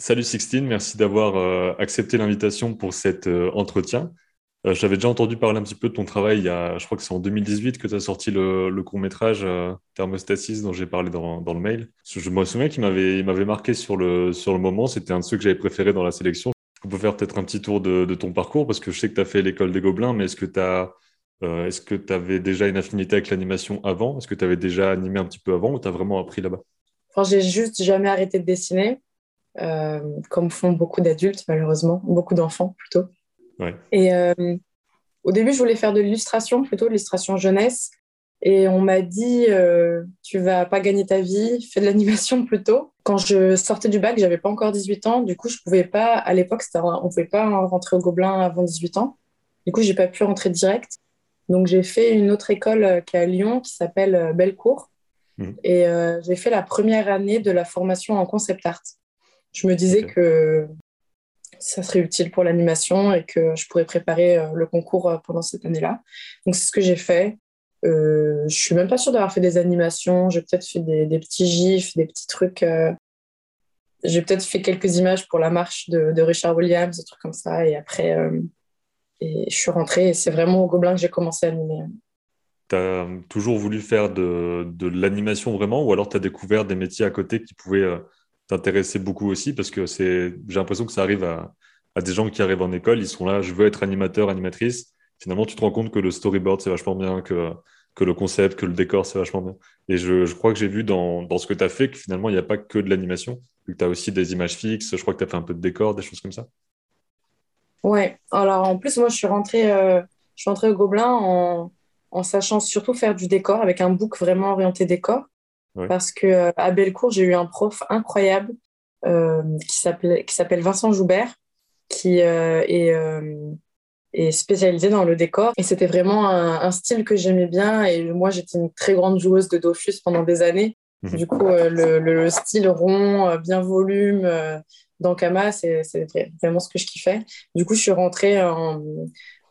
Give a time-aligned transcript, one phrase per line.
[0.00, 4.14] Salut Sixtine, merci d'avoir euh, accepté l'invitation pour cet euh, entretien.
[4.66, 7.12] Euh, J'avais déjà entendu parler un petit peu de ton travail, je crois que c'est
[7.12, 9.46] en 2018 que tu as sorti le, court-métrage
[9.94, 11.90] Thermostasis dont j'ai parlé dans, le mail.
[12.06, 15.36] Je me souviens qu'il m'avait marqué sur le, sur le moment, c'était un de ceux
[15.36, 16.52] que j'avais préféré dans la sélection.
[16.82, 18.66] On peut faire peut-être un petit tour de, ton parcours?
[18.66, 20.60] Parce que je sais que tu as fait l'école des Gobelins, mais est-ce que tu.
[21.42, 24.16] Est-ce que tu avais déjà une affinité avec l'animation avant?
[24.16, 26.40] Est-ce que tu avais déjà animé un petit peu avant ou tu as vraiment appris
[26.40, 26.60] là-bas?
[27.14, 29.00] Enfin, J'ai juste jamais arrêté de dessiner.
[29.58, 33.06] Euh, comme font beaucoup d'adultes, malheureusement, beaucoup d'enfants plutôt.
[33.92, 34.56] Et euh,
[35.22, 37.90] au début, je voulais faire de l'illustration, plutôt de l'illustration jeunesse.
[38.42, 42.92] Et on m'a dit, euh, tu vas pas gagner ta vie, fais de l'animation plutôt.
[43.02, 45.20] Quand je sortais du bac, j'avais pas encore 18 ans.
[45.20, 48.96] Du coup, je pouvais pas, à l'époque, on pouvait pas rentrer au Gobelin avant 18
[48.96, 49.18] ans.
[49.66, 50.92] Du coup, j'ai pas pu rentrer direct.
[51.50, 54.90] Donc, j'ai fait une autre école qui est à Lyon, qui s'appelle Bellecour.
[55.36, 55.50] Mmh.
[55.64, 55.84] Et
[56.22, 58.80] j'ai fait la première année de la formation en concept art.
[59.52, 60.68] Je me disais que
[61.58, 65.42] ça serait utile pour l'animation et que je pourrais préparer euh, le concours euh, pendant
[65.42, 66.00] cette année-là.
[66.46, 67.38] Donc, c'est ce que j'ai fait.
[67.84, 70.30] Euh, je suis même pas sûre d'avoir fait des animations.
[70.30, 72.62] J'ai peut-être fait des, petits gifs, des petits trucs.
[72.62, 72.92] Euh.
[74.04, 77.66] J'ai peut-être fait quelques images pour la marche de, Richard Williams, des trucs comme ça.
[77.66, 78.16] Et après,
[79.20, 81.84] et je suis rentrée et c'est vraiment au Gobelin que j'ai commencé à animer.
[82.70, 86.76] Tu as toujours voulu faire de, de l'animation vraiment ou alors tu as découvert des
[86.76, 88.00] métiers à côté qui pouvaient
[88.50, 91.54] t'intéresser beaucoup aussi parce que c'est, j'ai l'impression que ça arrive à,
[92.00, 94.94] des gens qui arrivent en école, ils sont là, je veux être animateur, animatrice.
[95.18, 97.52] Finalement, tu te rends compte que le storyboard, c'est vachement bien, que,
[97.94, 99.56] que le concept, que le décor, c'est vachement bien.
[99.88, 101.98] Et je, je crois que j'ai vu dans, dans ce que tu as fait que
[101.98, 104.96] finalement, il n'y a pas que de l'animation, que tu as aussi des images fixes,
[104.96, 106.46] je crois que tu as fait un peu de décor, des choses comme ça.
[107.82, 110.00] Ouais, alors en plus, moi, je suis rentrée, euh,
[110.36, 111.72] je suis rentrée au Gobelin en,
[112.10, 115.24] en sachant surtout faire du décor avec un book vraiment orienté décor.
[115.74, 118.52] Parce que euh, à Bellecour, j'ai eu un prof incroyable
[119.06, 119.76] euh, qui
[120.34, 121.34] s'appelle Vincent Joubert,
[121.88, 122.92] qui euh, est,
[124.12, 125.52] est, spécialisé dans le décor.
[125.56, 127.84] Et c'était vraiment un, style que j'aimais bien.
[127.84, 130.76] Et moi, j'étais une très grande joueuse de Dofus pendant des années.
[131.02, 131.16] Mhm.
[131.16, 134.28] Du coup, le, le, style rond, bien volume,
[134.98, 135.82] dans Kama, c'est
[136.42, 137.20] vraiment ce que je kiffais.
[137.54, 138.82] Du coup, je suis rentrée en,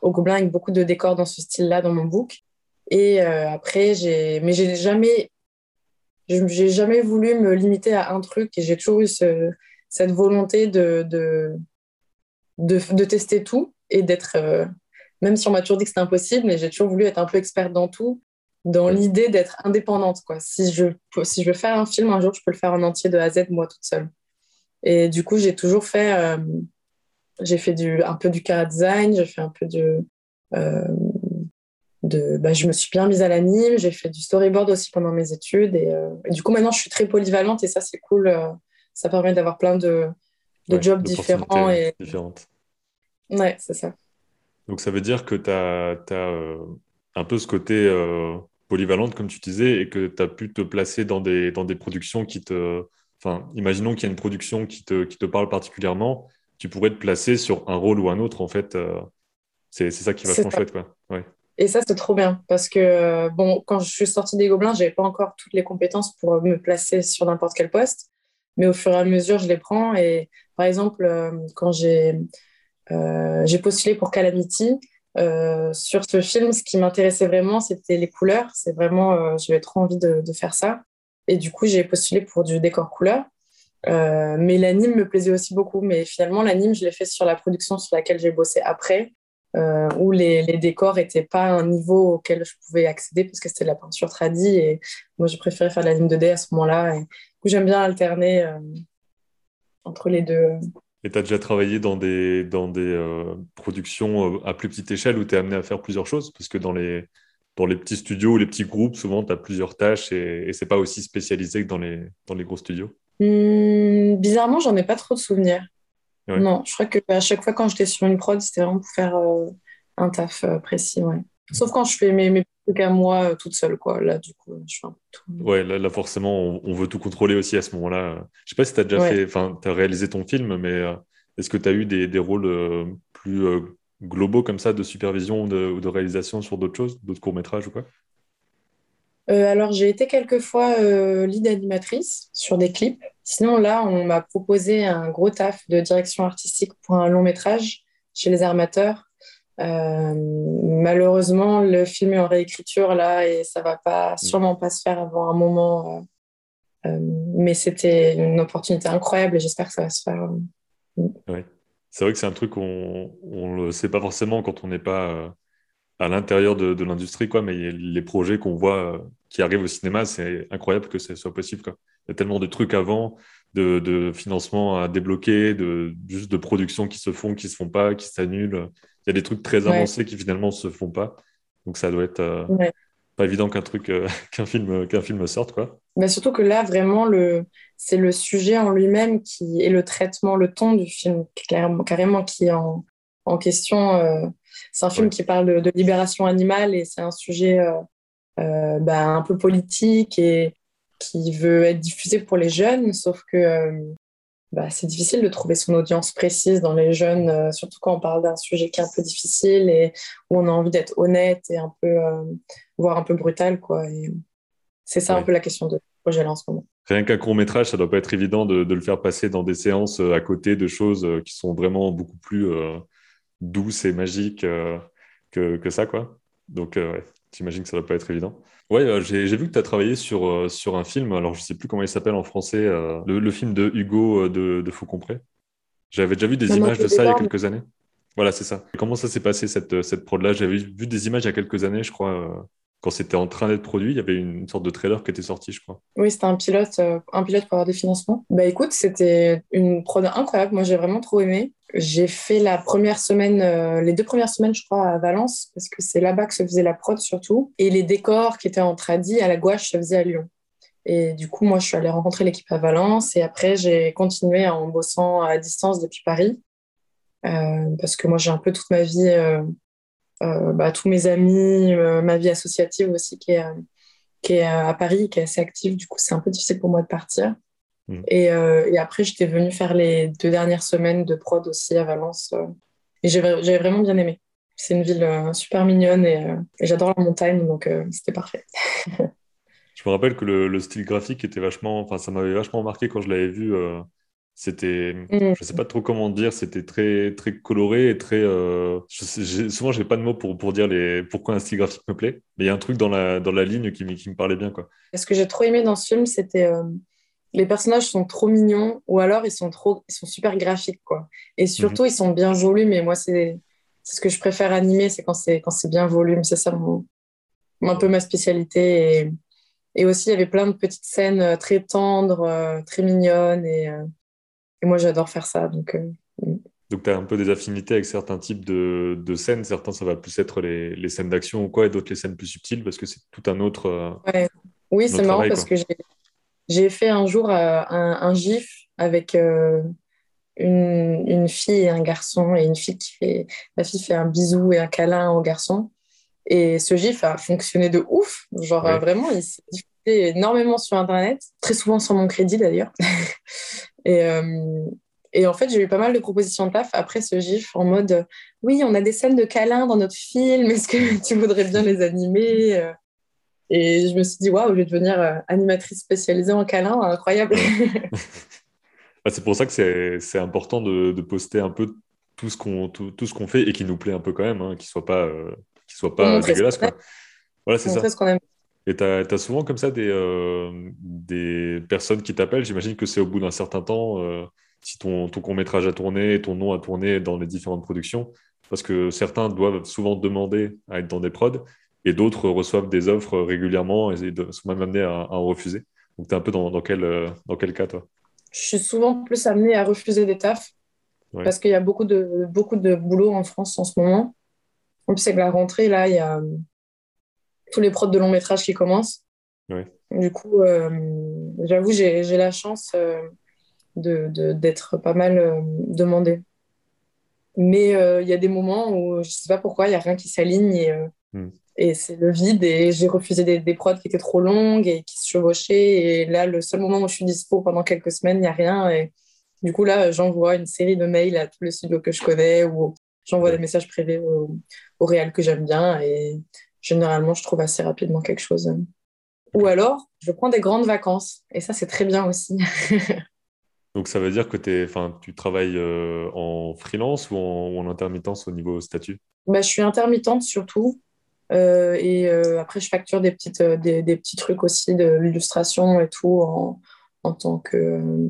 [0.01, 2.37] au Gobelin avec beaucoup de décors dans ce style-là dans mon book.
[2.91, 5.31] Et après, j'ai, mais j'ai jamais
[6.29, 10.67] je n'ai jamais voulu me limiter à un truc et j'ai toujours eu cette volonté
[10.67, 11.55] de, de,
[12.59, 14.65] de, tester tout et d'être, euh,
[15.21, 17.25] même si on m'a toujours dit que c'était impossible, mais j'ai toujours voulu être un
[17.25, 18.21] peu experte dans tout,
[18.63, 20.21] dans l'idée d'être indépendante.
[20.25, 20.39] Quoi.
[20.39, 20.87] Si, je,
[21.23, 23.17] si je veux faire un film, un jour, je peux le faire en entier de
[23.17, 24.09] A à Z, moi toute seule.
[24.83, 26.37] Et du coup, j'ai toujours fait, euh,
[27.41, 30.05] j'ai fait du, un peu du cara design, j'ai fait un peu de,
[30.55, 30.87] euh,
[32.01, 35.33] bah, je me suis bien mise à l'anime, j'ai fait du storyboard aussi pendant mes
[35.33, 35.75] études.
[35.75, 38.27] Et, euh, du coup, maintenant, je suis très polyvalente et ça, c'est cool.
[38.27, 38.49] Euh,
[38.93, 40.07] ça permet d'avoir plein de,
[40.69, 41.69] de jobs différents.
[41.69, 41.93] Et...
[41.99, 42.47] Différentes.
[43.29, 43.93] Ouais, c'est ça.
[44.67, 46.57] Donc, ça veut dire que tu as, as euh,
[47.15, 47.89] un peu ce côté
[48.67, 51.75] polyvalente, comme tu disais, et que tu as pu te placer dans des, dans des
[51.75, 52.83] productions qui te.
[53.21, 56.91] Enfin, imaginons qu'il y a une production qui te, qui te parle particulièrement, tu pourrais
[56.91, 58.77] te placer sur un rôle ou un autre, en fait.
[59.69, 60.95] c'est ça qui va être chouette, quoi.
[61.09, 61.25] Ouais.
[61.61, 64.73] Et ça, c'est trop bien parce que, euh, bon, quand je suis sortie des Gobelins,
[64.73, 68.11] je n'avais pas encore toutes les compétences pour me placer sur n'importe quel poste.
[68.55, 69.93] Mais au fur et à mesure, je les prends.
[69.93, 72.17] Et par exemple, euh, quand j'ai
[72.91, 74.79] euh, postulé pour Calamity,
[75.73, 78.49] sur ce film, ce qui m'intéressait vraiment, c'était les couleurs.
[78.53, 80.83] C'est vraiment, j'avais trop envie de, faire ça.
[81.27, 83.25] Et du coup, j'ai postulé pour du décor couleur.
[83.85, 85.81] mais l'anime me plaisait aussi beaucoup.
[85.81, 89.11] Mais finalement, l'anime, je l'ai fait sur la production sur laquelle j'ai bossé après.
[89.55, 93.63] Euh, où les, décors n'étaient pas un niveau auquel je pouvais accéder parce que c'était
[93.63, 94.79] de la peinture tradie et
[95.17, 97.07] moi je préférais faire de la ligne 2D à ce moment-là et
[97.45, 98.59] j'aime bien alterner euh,
[99.85, 100.59] entre les deux.
[101.03, 105.17] Et tu as déjà travaillé dans des, dans des euh, productions à plus petite échelle
[105.17, 106.31] où tu es amené à faire plusieurs choses?
[106.31, 107.05] Parce que dans les,
[107.55, 110.53] dans les petits studios ou les petits groupes, souvent tu as plusieurs tâches et, et
[110.53, 112.91] c'est pas aussi spécialisé que dans les, dans les gros studios?
[113.19, 115.65] Mmh, bizarrement, j'en ai pas trop de souvenirs.
[116.37, 119.15] Non, je crois qu'à chaque fois quand j'étais sur une prod, c'était vraiment pour faire
[119.15, 119.47] euh,
[119.97, 121.17] un taf euh, précis, ouais.
[121.51, 123.99] Sauf quand je fais mes, mes trucs à moi euh, toute seule, quoi.
[124.01, 125.23] Là, du coup, je fais un peu tout.
[125.43, 128.27] Ouais, là, forcément, on, veut tout contrôler aussi à ce moment-là.
[128.45, 130.83] Je sais pas si tu as déjà fait, enfin, tu as réalisé ton film, mais
[131.39, 133.47] est-ce que tu as eu des, des rôles plus
[134.03, 137.71] globaux comme ça de supervision ou de, de réalisation sur d'autres choses, d'autres courts-métrages ou
[137.71, 137.83] quoi?
[139.29, 140.75] Alors, j'ai été quelques fois
[141.25, 143.03] lead animatrice sur des clips.
[143.23, 147.83] Sinon, là, on m'a proposé un gros taf de direction artistique pour un long métrage
[148.15, 149.09] chez les armateurs.
[149.59, 150.13] Euh,
[150.63, 154.99] malheureusement, le film est en réécriture là et ça va pas, sûrement pas se faire
[154.99, 156.05] avant un moment.
[156.85, 156.97] Euh,
[157.35, 160.29] mais c'était une opportunité incroyable et j'espère que ça va se faire.
[160.97, 161.43] Oui.
[161.89, 164.79] C'est vrai que c'est un truc qu'on ne le sait pas forcément quand on n'est
[164.79, 165.35] pas
[165.99, 168.99] à l'intérieur de, de l'industrie, quoi, mais les projets qu'on voit euh,
[169.29, 171.61] qui arrivent au cinéma, c'est incroyable que ce soit possible.
[171.61, 171.75] Quoi.
[172.07, 173.17] Il y a tellement de trucs avant,
[173.53, 177.67] de, de financement à débloquer, de, juste de production qui se font, qui se font
[177.69, 178.69] pas, qui s'annulent.
[179.05, 181.17] Il y a des trucs très avancés qui finalement se font pas.
[181.65, 182.45] Donc ça doit être euh,
[183.17, 185.79] pas évident qu'un truc, euh, qu'un film, qu'un film sorte, quoi.
[185.97, 190.37] Mais surtout que là, vraiment, le, c'est le sujet en lui-même qui est le traitement,
[190.37, 192.85] le ton du film, carrément, carrément qui est en,
[193.25, 194.33] en question.
[194.71, 197.73] C'est un film qui parle de, libération animale et c'est un sujet euh,
[198.39, 200.53] euh, bah, un peu politique et
[200.99, 203.71] qui veut être diffusé pour les jeunes, sauf que euh,
[204.51, 208.23] bah, c'est difficile de trouver son audience précise dans les jeunes, surtout quand on parle
[208.23, 209.93] d'un sujet qui est un peu difficile et
[210.29, 211.97] où on a envie d'être honnête et un peu,
[212.77, 213.59] voire un peu brutal.
[213.59, 213.85] Quoi.
[214.85, 216.65] c'est ça un peu la question de projet là en ce moment.
[216.87, 219.43] Rien qu'un court métrage, ça doit pas être évident de, de, le faire passer dans
[219.43, 222.47] des séances à côté de choses qui sont vraiment beaucoup plus
[223.41, 224.77] douce et magique euh,
[225.31, 226.17] que, que, ça, quoi.
[226.47, 227.05] Donc, euh, ouais,
[227.35, 228.41] j'imagine que ça ne doit pas être évident.
[228.69, 231.43] Ouais, euh, j'ai vu que tu as travaillé sur, sur un film, alors je ne
[231.43, 235.19] sais plus comment il s'appelle en français, le, film de Hugo de, de Faucompré.
[235.89, 237.61] J'avais déjà vu des images de ça il y a quelques années.
[238.15, 238.65] Voilà, c'est ça.
[238.77, 240.33] Comment ça s'est passé cette, cette prod-là?
[240.33, 242.47] J'avais vu des images il y a quelques années, je crois
[242.81, 245.21] quand c'était en train d'être produit, il y avait une sorte de trailer qui était
[245.21, 245.81] sorti, je crois.
[245.97, 248.25] Oui, c'était un pilote, euh, un pilote pour avoir des financements.
[248.29, 250.53] Bah écoute, c'était une prod incroyable.
[250.53, 251.53] Moi, j'ai vraiment trop aimé.
[251.73, 255.67] J'ai fait la première semaine, euh, les deux premières semaines, je crois, à Valence, parce
[255.67, 257.53] que c'est là-bas que se faisait la prod surtout.
[257.57, 260.29] Et les décors qui étaient en tradi à la gouache se faisaient à Lyon.
[260.85, 263.15] Et du coup, moi, je suis allée rencontrer l'équipe à Valence.
[263.17, 266.41] Et après, j'ai continué en bossant à distance depuis Paris.
[267.25, 269.09] Euh, parce que moi, j'ai un peu toute ma vie
[270.21, 273.45] bah, tous mes amis, euh, ma vie associative aussi qui est,
[274.21, 275.75] qui est à Paris, qui est assez active.
[275.75, 277.35] Du coup, c'est un peu difficile pour moi de partir.
[277.87, 278.01] Mm.
[278.07, 281.83] Et, euh, et, après, j'étais venue faire les deux dernières semaines de prod aussi à
[281.83, 282.33] Valence.
[283.03, 284.19] et j'avais vraiment bien aimé.
[284.55, 288.45] C'est une ville super mignonne et, j'adore la montagne, donc c'était parfait.
[288.87, 292.89] je me rappelle que le, le, style graphique était vachement, enfin, ça m'avait vachement marqué
[292.89, 293.53] quand je l'avais vu
[294.41, 295.07] c'était, mm.
[295.19, 298.21] je ne sais pas trop comment dire, c'était très, très coloré et très.
[298.21, 301.57] Euh, je souvent, je n'ai pas de mots pour, pour dire les, pourquoi un style
[301.57, 303.85] graphique me plaît, mais il y a un truc dans la, dans la ligne qui,
[303.95, 304.49] qui me parlait bien.
[304.49, 304.69] Quoi.
[304.95, 306.45] Ce que j'ai trop aimé dans ce film, c'était.
[306.45, 306.63] Euh,
[307.33, 310.81] les personnages sont trop mignons ou alors ils sont, trop, ils sont super graphiques.
[310.85, 311.09] Quoi.
[311.35, 311.89] Et surtout, mhm.
[311.89, 313.41] ils sont bien volus, mais moi, c'est
[313.83, 316.23] ce que je préfère animer, c'est quand c'est bien volume.
[316.23, 316.85] C'est ça mon,
[317.61, 319.01] un peu ma spécialité.
[319.01, 319.11] Et,
[319.75, 323.45] et, aussi, il y avait plein de petites scènes euh, très tendres, très mignonnes.
[323.45, 323.69] Et,
[324.61, 325.47] et moi, j'adore faire ça.
[325.47, 325.91] Donc, euh,
[326.21, 326.37] mm.
[326.69, 329.43] donc tu as un peu des affinités avec certains types de, de scènes.
[329.43, 332.15] Certains, ça va plus être les, les scènes d'action ou quoi, et d'autres les scènes
[332.15, 333.67] plus subtiles parce que c'est tout un autre.
[333.67, 334.27] Euh,
[334.71, 335.55] oui, c'est marrant parce que
[336.47, 339.75] j'ai fait un jour euh, un, gif avec une,
[340.37, 343.27] une, fille et un garçon, et une fille qui fait.
[343.57, 345.71] La fille fait un bisou et un câlin au garçon.
[346.25, 348.27] Et ce gif a fonctionné de ouf.
[348.39, 352.71] Genre, vraiment, il s'est diffusé énormément sur Internet, très souvent sur mon crédit d'ailleurs.
[353.85, 354.65] Et, euh,
[355.13, 357.65] et en fait, j'ai eu pas mal de propositions de taf après ce GIF en
[357.65, 358.05] mode
[358.43, 361.61] Oui, on a des scènes de câlins dans notre film, est-ce que tu voudrais bien
[361.61, 362.71] les animer euh?
[363.51, 367.35] Et je me suis dit Waouh, je vais devenir euh, animatrice spécialisée en câlins, incroyable
[369.09, 371.73] C'est pour ça que c'est important de, de, poster un peu
[372.15, 374.23] tout ce qu'on tout, tout, ce qu'on fait et qui nous plaît un peu quand
[374.23, 375.09] même, hein, qu'il ne soit pas,
[375.67, 376.57] soit pas dégueulasse.
[376.57, 376.71] Quoi.
[377.45, 377.89] Voilà, c'est ça.
[377.89, 378.19] Ce qu'on aime.
[378.67, 380.51] Et tu as, souvent comme ça des, euh,
[380.81, 382.45] des personnes qui t'appellent.
[382.45, 384.25] J'imagine que c'est au bout d'un certain temps, euh,
[384.61, 388.11] si ton, ton court-métrage a tourné, ton nom a tourné dans les différentes productions,
[388.49, 391.45] parce que certains doivent souvent demander à être dans des prods,
[391.85, 395.63] et d'autres reçoivent des offres régulièrement et sont même amenés à, en refuser.
[395.97, 397.87] Donc tu es un peu dans, dans, quel, euh, dans quel cas, toi?
[398.31, 400.51] Je suis souvent plus amenée à refuser des tafs,
[401.11, 404.15] parce qu'il y a beaucoup de, beaucoup de boulot en France en ce moment.
[404.85, 406.21] En plus, avec la rentrée, là, il y a
[407.51, 409.03] tous les prods de long métrage qui commencent.
[409.91, 410.69] Du coup, euh,
[411.43, 413.01] j'avoue, j'ai la chance euh,
[413.75, 416.21] d'être pas mal euh, demandé.
[417.37, 417.69] Mais
[418.01, 419.95] il y a des moments où je ne sais pas pourquoi, il n'y a rien
[419.95, 420.73] qui s'aligne et,
[421.13, 421.29] hmm.
[421.55, 422.43] et c'est le vide.
[422.43, 425.55] Et j'ai refusé des, des, prods qui étaient trop longues et qui se chevauchaient.
[425.55, 428.33] Et là, le seul moment où je suis dispo pendant quelques semaines, il n'y a
[428.33, 428.69] rien.
[428.69, 428.91] Et
[429.41, 432.43] du coup, là, j'envoie une série de mails à tous les studios que je connais
[432.43, 432.75] ou
[433.05, 434.35] j'envoie des messages privés au,
[434.79, 435.79] au réal que j'aime bien.
[435.79, 436.19] Et
[436.61, 438.53] généralement, je trouve assez rapidement quelque chose.
[439.33, 441.23] Ou alors, je prends des grandes vacances.
[441.31, 442.37] Et ça, c'est très bien aussi.
[443.75, 444.67] Donc, ça veut dire que es,
[445.01, 448.99] tu travailles euh, en freelance ou en, intermittence au niveau statut?
[449.27, 450.81] Bah, Je suis intermittente surtout.
[451.31, 456.21] et après, je facture des, petites, des, des, petits trucs aussi de l'illustration et tout
[456.21, 456.59] en,
[457.03, 458.09] en tant que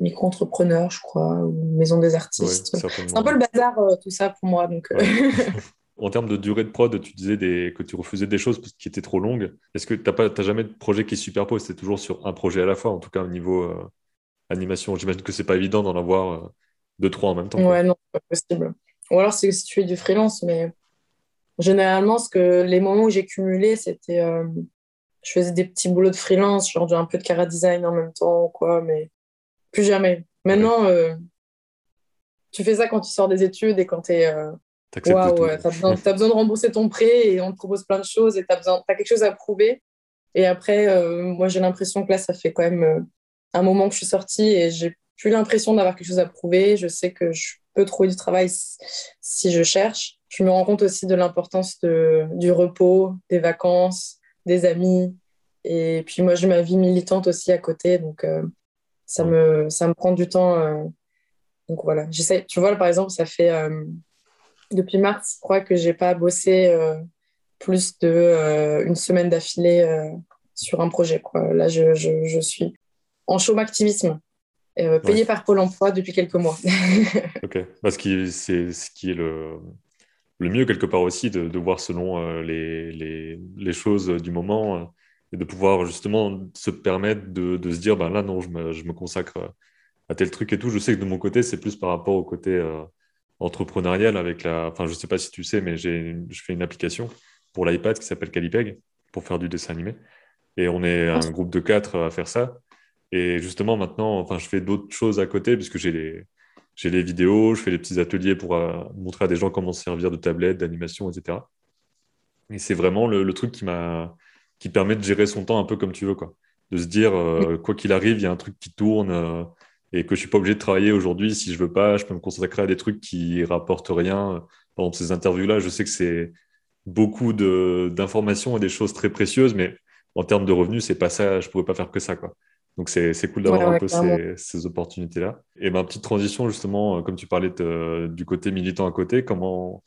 [0.00, 2.76] micro-entrepreneur, je crois, ou maison des artistes.
[2.76, 4.66] c'est un peu le bazar, tout ça pour moi.
[4.66, 4.88] Donc,
[5.96, 7.72] En termes de durée de prod, tu disais des...
[7.76, 9.54] que tu refusais des choses qui étaient trop longues.
[9.74, 12.62] Est-ce que tu n'as jamais de projet qui se superpose C'était toujours sur un projet
[12.62, 13.88] à la fois, en tout cas au niveau euh,
[14.50, 14.96] animation?
[14.96, 16.48] J'imagine que c'est pas évident d'en avoir euh,
[16.98, 17.64] deux, trois en même temps.
[17.64, 18.74] Ouais, non, pas possible.
[19.10, 20.72] Ou alors c'est si tu fais du freelance, mais
[21.60, 24.20] généralement, ce que les moments où j'ai cumulé, c'était.
[24.20, 24.48] Euh,
[25.22, 28.12] je faisais des petits boulots de freelance, genre un peu de cara design en même
[28.12, 29.10] temps, quoi, mais
[29.70, 30.26] plus jamais.
[30.44, 30.86] Maintenant,
[32.50, 34.34] tu fais ça quand tu sors des études et quand tu es
[35.06, 38.04] Waouh, ouais, tu as, besoin de rembourser ton prêt et on te propose plein de
[38.04, 39.82] choses et tu as, as, quelque chose à prouver.
[40.34, 43.00] Et après, euh, moi, j'ai l'impression que là, ça fait quand même euh,
[43.52, 46.76] un moment que je suis sortie et j'ai plus l'impression d'avoir quelque chose à prouver.
[46.76, 48.48] Je sais que je peux trouver du travail
[49.20, 50.18] si je cherche.
[50.28, 55.16] Je me rends compte aussi de l'importance du repos, des vacances, des amis.
[55.62, 57.98] Et puis moi, j'ai ma vie militante aussi à côté.
[57.98, 58.42] Donc, euh,
[59.06, 60.92] ça, me, ça me prend du temps.
[61.68, 62.44] donc voilà, j'essaie.
[62.48, 63.50] Tu vois, par exemple, ça fait
[64.72, 66.96] depuis mars, je crois que j'ai pas bossé euh,
[67.58, 70.10] plus de euh, une semaine d'affilée euh,
[70.54, 71.20] sur un projet.
[71.20, 71.52] Quoi.
[71.54, 72.74] Là, je, je, suis
[73.26, 74.20] en chôme activisme,
[74.76, 76.56] payé par Pôle Emploi depuis quelques mois.
[77.42, 79.58] ok, parce que c'est ce qui est le,
[80.38, 84.92] le mieux quelque part aussi de, de voir selon les, les, les, choses du moment
[85.32, 88.72] et de pouvoir justement se permettre de, de se dire ben là non, je me,
[88.72, 89.54] je me, consacre
[90.08, 90.70] à tel truc et tout.
[90.70, 92.60] Je sais que de mon côté, c'est plus par rapport au côté
[93.40, 94.68] entrepreneurial avec la.
[94.68, 97.10] Enfin, je ne sais pas si tu sais, mais j'ai, je fais une application
[97.52, 98.78] pour l'iPad qui s'appelle Calipeg
[99.12, 99.94] pour faire du dessin animé.
[100.56, 102.58] Et on est un groupe de quatre à faire ça.
[103.12, 106.24] Et justement, maintenant, enfin, je fais d'autres choses à côté puisque j'ai les,
[106.74, 109.72] j'ai les vidéos, je fais des petits ateliers pour euh, montrer à des gens comment
[109.72, 111.38] se servir de tablettes, d'animation, etc.
[112.50, 114.16] Et c'est vraiment le, truc qui m'a
[114.58, 116.34] qui permet de gérer son temps un peu comme tu veux, quoi.
[116.70, 119.10] De se dire, euh, quoi qu'il arrive, il y a un truc qui tourne.
[119.10, 119.44] Euh,
[119.94, 121.96] et que je suis pas obligé de travailler aujourd'hui si je veux pas.
[121.96, 124.44] Je peux me consacrer à des trucs qui rapportent rien.
[124.76, 126.32] Dans ces interviews-là, je sais que c'est
[126.84, 129.76] beaucoup d'informations et des choses très précieuses, mais
[130.16, 131.40] en termes de revenus, c'est pas ça.
[131.40, 132.34] Je pourrais pas faire que ça, quoi.
[132.76, 135.40] Donc c'est cool d'avoir un peu ces, ces opportunités-là.
[135.60, 137.50] Et ma petite transition, justement, euh, comme tu parlais
[138.08, 139.84] du côté militant à côté, comment,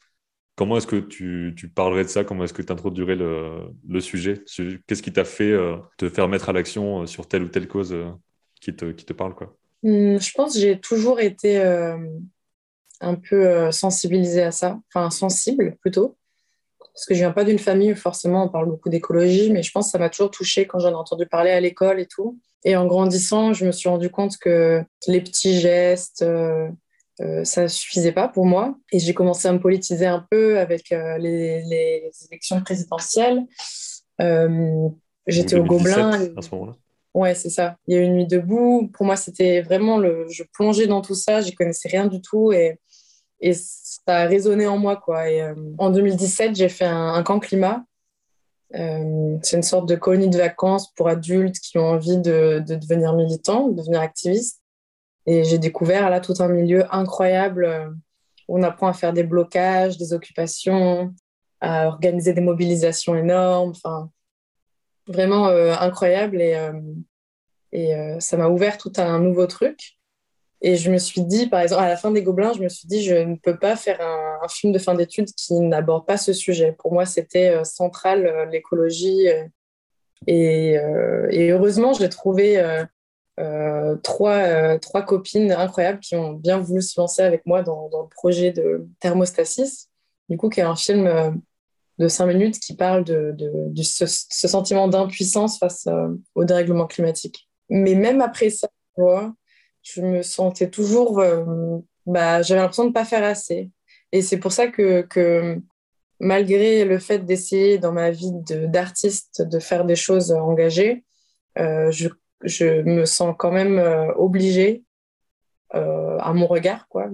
[0.55, 2.23] comment est-ce que tu, tu, parlerais de ça?
[2.23, 4.41] Comment est-ce que tu introduirais le, le sujet?
[4.87, 7.67] Qu'est-ce qui t'a fait euh, te faire mettre à l'action euh, sur telle ou telle
[7.67, 7.93] cause
[8.61, 9.57] qui, te, qui te parle quoi?
[9.83, 11.97] Hmm, je pense que j'ai toujours été euh,
[13.01, 16.17] un peu euh, sensibilisée à ça, enfin sensible plutôt,
[16.79, 19.71] parce que je viens pas d'une famille où forcément on parle beaucoup d'écologie, mais je
[19.71, 22.39] pense que ça m'a toujours touchée quand j'en ai entendu parler à l'école et tout.
[22.63, 26.69] Et en grandissant, je me suis rendu compte que les petits gestes, euh,
[27.43, 28.75] ça ne suffisait pas pour moi.
[28.91, 33.45] Et j'ai commencé à me politiser un peu avec les, les, élections présidentielles.
[35.27, 36.33] J'étais au Gobelin.
[36.35, 36.73] À ce moment-là
[37.17, 37.77] Ouais, c'est ça.
[37.87, 38.91] Il y a eu une nuit debout.
[38.93, 40.27] Pour moi, c'était vraiment le.
[40.29, 42.79] Je plongeais dans tout ça, j'y connaissais rien du tout et,
[43.39, 44.97] et ça a résonné en moi.
[44.97, 45.23] Quoi.
[45.31, 47.83] Euh, en 2017, j'ai fait un, camp climat.
[48.75, 52.75] Euh, c'est une sorte de colonie de vacances pour adultes qui ont envie de, de
[52.75, 54.61] devenir militants, de devenir activistes.
[55.25, 57.89] Et j'ai découvert là tout un milieu incroyable euh,
[58.47, 61.15] où on apprend à faire des blocages, des occupations,
[61.61, 63.71] à organiser des mobilisations énormes.
[63.71, 64.11] Enfin,
[65.07, 66.73] vraiment euh, incroyable et, euh,
[67.71, 69.97] et euh, ça m'a ouvert tout un nouveau truc.
[70.61, 72.87] Et je me suis dit, par exemple, à la fin des Gobelins, je me suis
[72.87, 76.33] dit, je ne peux pas faire un, film de fin d'études qui n'aborde pas ce
[76.33, 76.71] sujet.
[76.71, 79.27] Pour moi, c'était central, l'écologie.
[80.25, 80.77] Et,
[81.29, 82.63] et, heureusement, j'ai trouvé
[84.01, 88.09] trois, trois copines incroyables qui ont bien voulu se lancer avec moi dans, dans le
[88.09, 89.89] projet de Thermostasis,
[90.27, 91.39] du coup, qui est un film
[91.99, 93.35] de cinq minutes qui parle de,
[93.81, 97.49] ce, sentiment d'impuissance face euh, au dérèglement climatique.
[97.69, 98.69] Mais même après ça,
[99.81, 103.71] je me sentais toujours, euh, bah, j'avais l'impression de ne pas faire assez.
[104.11, 105.59] Et c'est pour ça que, que,
[106.19, 111.03] malgré le fait d'essayer dans ma vie d'artiste de, faire des choses engagées,
[111.57, 112.09] euh, je,
[112.43, 113.79] je, me sens quand même
[114.15, 114.83] obligée,
[115.71, 117.09] à mon regard, quoi,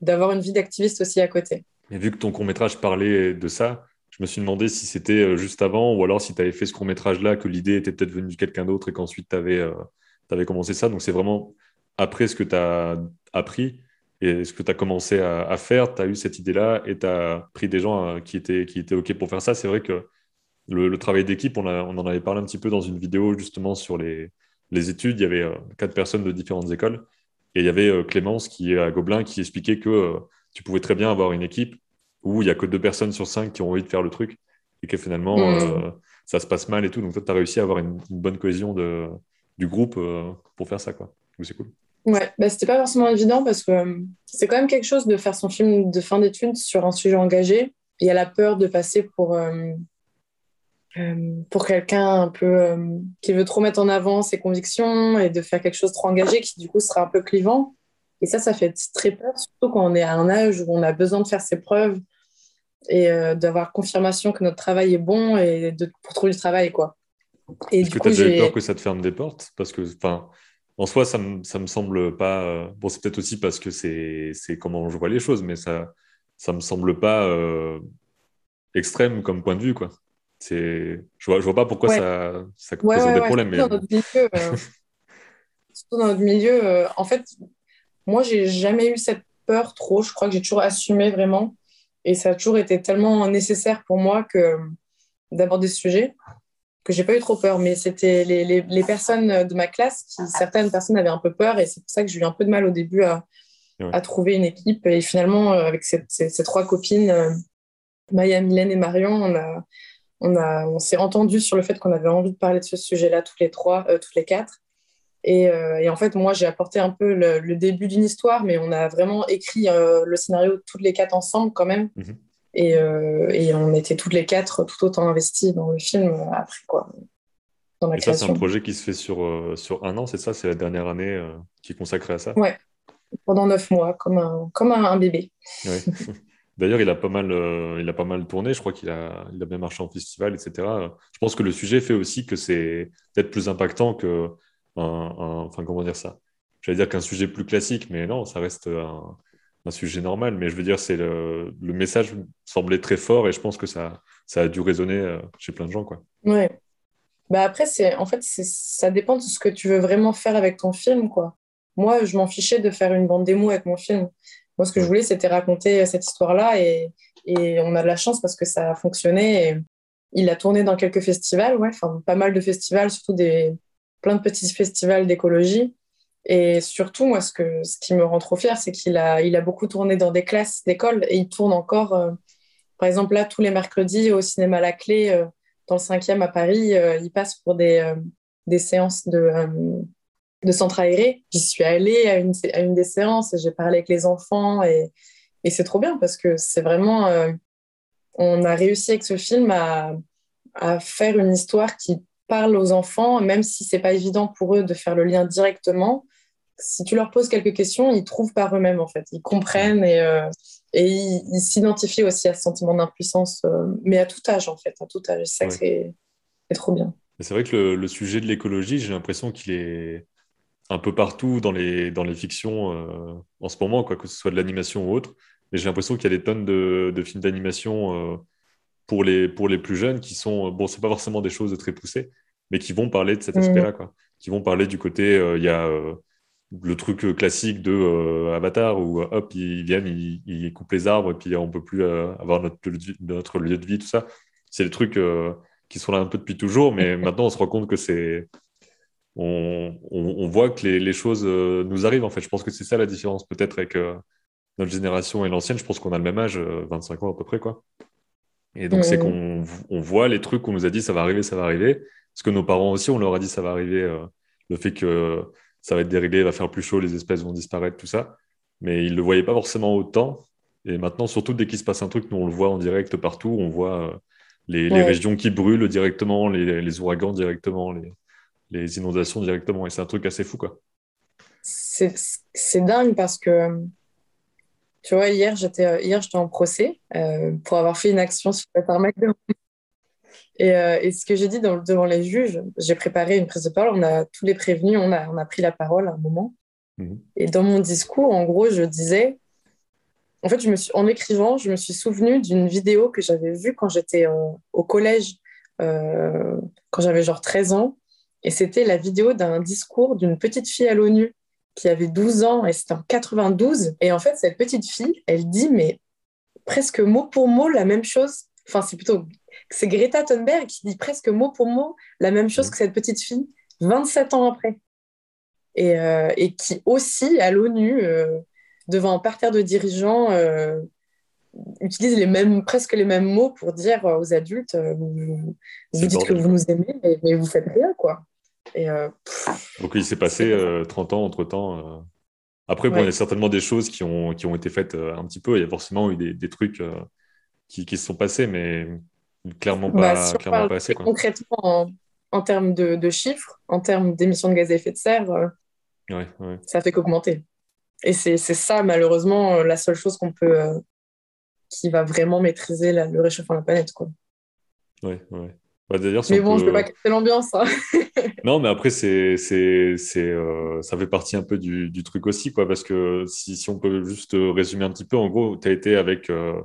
[0.00, 1.64] d'avoir une vie d'activiste aussi à côté.
[1.90, 3.86] Et vu que ton court-métrage parlait de ça,
[4.16, 6.66] je me suis demandé si c'était euh, juste avant ou alors si tu avais fait
[6.66, 10.44] ce court-métrage-là, que l'idée était peut-être venue de quelqu'un d'autre et qu'ensuite tu avais, euh,
[10.46, 10.88] commencé ça.
[10.88, 11.54] Donc c'est vraiment
[11.98, 12.96] après ce que tu as
[13.32, 13.80] appris
[14.20, 17.06] et ce que tu as commencé à, faire, tu as eu cette idée-là et tu
[17.06, 19.54] as pris des gens euh, qui, étaient, qui étaient OK pour faire ça.
[19.54, 20.06] C'est vrai que
[20.68, 23.74] le, travail d'équipe, on, on, en avait parlé un petit peu dans une vidéo justement
[23.74, 24.30] sur les,
[24.70, 25.18] les études.
[25.20, 27.04] Il y avait quatre personnes de différentes écoles
[27.56, 30.20] et il y avait Clémence qui est à Gobelin qui expliquait que
[30.54, 31.76] tu pouvais très bien avoir une équipe
[32.22, 34.10] où il n'y a que deux personnes sur cinq qui ont envie de faire le
[34.10, 34.38] truc.
[34.82, 35.92] et que finalement, mm.
[36.24, 37.00] ça se passe mal et tout.
[37.00, 39.08] Donc toi, tu as réussi à avoir une, bonne cohésion de,
[39.58, 39.98] du groupe
[40.56, 41.14] pour faire ça, quoi.
[41.42, 41.70] C'est cool.
[42.04, 45.34] Ouais, bah, c'était pas forcément évident parce que c'est quand même quelque chose de faire
[45.34, 47.72] son film de fin d'études sur un sujet engagé.
[48.00, 49.38] Il y a la peur de passer pour,
[51.50, 52.76] pour quelqu'un un peu
[53.22, 56.40] qui veut trop mettre en avant ses convictions et de faire quelque chose trop engagé
[56.40, 57.74] qui du coup sera un peu clivant.
[58.24, 60.82] Et ça, ça fait très peur, surtout quand on est à un âge où on
[60.82, 62.00] a besoin de faire ses preuves
[62.88, 66.72] et euh, d'avoir confirmation que notre travail est bon et de, pour trouver du travail.
[66.72, 66.96] quoi.
[67.70, 69.82] Est-ce que tu as déjà eu peur que ça te ferme des portes Parce que,
[69.96, 70.30] enfin,
[70.78, 72.44] en soi, ça me, ça me semble pas.
[72.44, 75.92] Euh, bon, c'est peut-être aussi parce que c'est comment je vois les choses, mais ça,
[76.38, 77.78] ça me semble pas euh,
[78.74, 79.90] extrême comme point de vue, quoi.
[80.48, 83.50] Je vois, je vois pas pourquoi ça, ça pose des problèmes.
[83.50, 83.58] Mais...
[83.58, 84.30] Dans notre milieu,
[85.74, 87.22] surtout dans notre milieu en fait,
[88.06, 90.02] moi, j'ai jamais eu cette peur trop.
[90.02, 91.54] Je crois que j'ai toujours assumé vraiment.
[92.04, 94.58] Et ça a toujours été tellement nécessaire pour moi que
[95.30, 96.14] d'aborder ce sujet
[96.84, 97.58] que j'ai pas eu trop peur.
[97.58, 101.32] Mais c'était les, les, les, personnes de ma classe qui, certaines personnes avaient un peu
[101.32, 101.58] peur.
[101.58, 103.24] Et c'est pour ça que j'ai eu un peu de mal au début à,
[103.80, 104.86] à trouver une équipe.
[104.86, 107.30] Et finalement, euh, avec ces, ces, trois copines, euh,
[108.12, 109.64] Maya, Mylène et Marion, on a,
[110.20, 112.76] on, a, on s'est entendu sur le fait qu'on avait envie de parler de ce
[112.76, 114.60] sujet-là toutes les trois, euh, toutes les quatre.
[115.26, 118.72] Euh, et, en fait, moi, j'ai apporté un peu le, début d'une histoire, mais on
[118.72, 121.90] a vraiment écrit euh, le scénario toutes les quatre ensemble quand même.
[121.96, 122.16] Mhm.
[122.54, 126.60] Et, euh, et, on était toutes les quatre tout autant investis dans le film après
[126.68, 126.88] quoi.
[127.80, 130.32] Dans et ça, c'est un projet qui se fait sur, sur un an, c'est ça?
[130.32, 131.20] C'est la dernière année
[131.62, 132.32] qui est consacrée à ça?
[132.38, 132.56] Ouais,
[133.26, 135.32] pendant neuf mois, comme un, comme un, bébé.
[136.56, 137.26] D'ailleurs, il a pas mal,
[137.80, 138.54] il a pas mal tourné.
[138.54, 140.52] Je crois qu'il a, il a bien marché en festival, etc.
[141.12, 144.30] Je pense que le sujet fait aussi que c'est peut-être plus impactant que
[144.76, 146.18] enfin comment dire ça?
[146.60, 150.36] J'allais dire qu'un sujet plus classique, mais non, ça reste un, sujet normal.
[150.36, 152.14] Mais je veux dire, c'est le, le, message
[152.44, 155.66] semblait très fort et je pense que ça, ça a dû résonner euh, chez plein
[155.66, 156.02] de gens, quoi.
[156.24, 156.50] Ouais.
[157.30, 160.58] Bah après, c'est en fait, ça dépend de ce que tu veux vraiment faire avec
[160.58, 161.36] ton film, quoi.
[161.76, 164.08] Moi, je m'en fichais de faire une bande démo avec mon film.
[164.58, 166.92] Moi, ce que je voulais, c'était raconter cette histoire-là et,
[167.26, 169.48] et, on a de la chance parce que ça a fonctionné.
[169.48, 169.58] Et
[170.12, 173.52] il a tourné dans quelques festivals, ouais, enfin pas mal de festivals, surtout des,
[174.04, 175.74] plein de petits festivals d'écologie.
[176.26, 179.34] Et surtout, moi, ce, que, ce qui me rend trop fière, c'est qu'il a, il
[179.34, 182.10] a beaucoup tourné dans des classes d'école et il tourne encore, euh,
[182.76, 185.24] par exemple, là, tous les mercredis au cinéma La Clé, euh,
[185.68, 187.94] dans le 5e à Paris, euh, il passe pour des,
[188.46, 189.30] des séances de,
[190.44, 191.24] de centre aéré.
[191.32, 194.62] J'y suis allée à une, à une des séances et j'ai parlé avec les enfants
[194.62, 194.92] et,
[195.44, 197.08] et c'est trop bien parce que c'est vraiment.
[198.14, 199.96] on a réussi avec ce film à,
[200.54, 204.62] à faire une histoire qui parle aux enfants, même si c'est pas évident pour eux
[204.62, 206.06] de faire le lien directement.
[206.58, 209.06] Si tu leur poses quelques questions, ils trouvent par eux-mêmes en fait.
[209.12, 210.28] Ils comprennent et, euh,
[210.72, 214.74] et ils s'identifient aussi à ce sentiment d'impuissance, euh, mais à tout âge en fait,
[214.80, 215.26] à tout âge.
[215.26, 215.94] C'est ça c'est
[216.54, 216.94] trop bien.
[217.20, 220.06] C'est vrai que le, sujet de l'écologie, j'ai l'impression qu'il est
[220.68, 224.16] un peu partout dans les, dans les fictions euh, en ce moment, quoi, que ce
[224.16, 225.14] soit de l'animation ou autre.
[225.50, 228.20] Mais j'ai l'impression qu'il y a des tonnes de, de films d'animation
[228.86, 231.72] pour les, pour les plus jeunes qui sont, bon, c'est pas forcément des choses très
[231.72, 232.10] poussées,
[232.50, 233.74] mais qui vont parler de cet aspect-là, mm.
[233.74, 233.94] quoi.
[234.18, 235.94] Qui vont parler du côté, euh, il y a euh,
[236.62, 241.14] le truc classique de euh, Avatar où hop, ils viennent, ils, coupent les arbres et
[241.14, 242.58] puis on peut plus avoir notre,
[243.00, 244.06] notre lieu de vie, tout ça.
[244.50, 244.98] C'est des trucs
[245.68, 248.28] qui sont là un peu depuis toujours, mais maintenant on se rend compte que c'est.
[249.16, 252.20] On, on, voit que les, les choses nous arrivent en fait.
[252.20, 253.76] Je pense que c'est ça la différence peut-être avec
[254.58, 255.58] notre génération et l'ancienne.
[255.58, 257.62] Je pense qu'on a le même âge, 25 ans à peu près, quoi.
[258.56, 261.22] Et donc, c'est qu'on on voit les trucs qu'on nous a dit ça va arriver,
[261.22, 261.82] ça va arriver.
[262.14, 263.82] Parce que nos parents aussi, on leur a dit ça va arriver.
[263.82, 264.06] Euh,
[264.50, 265.24] le fait que
[265.60, 268.16] ça va être déréglé, va faire plus chaud, les espèces vont disparaître, tout ça.
[268.60, 270.24] Mais ils ne le voyaient pas forcément autant.
[270.64, 272.96] Et maintenant, surtout dès qu'il se passe un truc, nous on le voit en direct
[272.96, 273.36] partout.
[273.38, 273.96] On voit euh,
[274.48, 277.74] les, régions qui brûlent directement, les, ouragans directement,
[278.50, 279.66] les, inondations directement.
[279.66, 280.60] Et c'est un truc assez fou, quoi.
[281.42, 283.66] C'est dingue parce que
[284.84, 288.32] tu vois, hier, j'étais euh, hier, j'étais en procès euh, pour avoir fait une action
[288.32, 289.08] sur le tarmac de
[290.36, 293.50] et, euh, et, ce que j'ai dit devant les juges, j'ai préparé une prise de
[293.50, 295.96] parole, on a tous les prévenus, on a, on a pris la parole à un
[295.96, 296.34] moment.
[296.76, 297.00] Mhm.
[297.16, 299.16] Et dans mon discours, en gros, je disais,
[300.22, 303.32] en fait, je me suis, en écrivant, je me suis souvenu d'une vidéo que j'avais
[303.32, 304.06] vue quand j'étais
[304.52, 305.16] au collège,
[305.58, 307.78] quand j'avais genre 13 ans.
[308.22, 311.14] Et c'était la vidéo d'un discours d'une petite fille à l'ONU
[311.54, 313.76] qui avait 12 ans et c'était en 92.
[313.80, 315.80] Et en fait, cette petite fille, elle dit, mais
[316.44, 318.24] presque mot pour mot la même chose.
[318.48, 319.06] Enfin, c'est plutôt.
[319.50, 323.00] C'est Greta Thunberg qui dit presque mot pour mot la même chose que cette petite
[323.00, 323.28] fille
[323.60, 324.58] 27 ans après.
[325.54, 328.20] Et, euh, et qui aussi, à l'ONU, euh,
[328.66, 330.60] devant un parterre de dirigeants, euh,
[331.60, 335.36] utilisent les mêmes, presque les mêmes mots pour dire aux adultes vous,
[335.72, 338.04] dites que vous nous aimez, mais, mais vous faites rien, quoi.
[338.54, 338.66] Et,
[339.60, 340.36] Donc, il s'est passé
[340.68, 341.84] 30 ans entre temps.
[342.46, 345.04] Après, bon, il y a certainement des choses qui ont, qui ont été faites un
[345.06, 345.36] petit peu.
[345.36, 346.62] Il y a forcément eu des, des trucs
[347.48, 348.68] qui, qui, se sont passés, mais
[349.40, 350.74] clairement pas, bah, clairement pas assez.
[350.74, 351.70] Concrètement, en,
[352.12, 355.08] en termes de, de, chiffres, en termes d'émissions de gaz à effet de serre,
[355.90, 356.38] ouais, ouais.
[356.46, 357.24] ça fait qu'augmenter.
[357.82, 360.62] Et c'est ça, malheureusement, la seule chose qu'on peut,
[361.50, 363.72] qui va vraiment maîtriser le réchauffement de la planète.
[363.72, 363.88] Quoi.
[364.82, 365.36] Ouais, ouais.
[365.70, 367.32] Bah, mais bon, je ne peux pas casser l'ambiance.
[367.32, 367.44] Hein.
[368.24, 372.06] non, mais après, c'est, c'est, c'est, euh, ça fait partie un peu du, du, truc
[372.06, 375.38] aussi, quoi, parce que si, si, on peut juste résumer un petit peu, en gros,
[375.38, 376.38] tu as été avec, euh,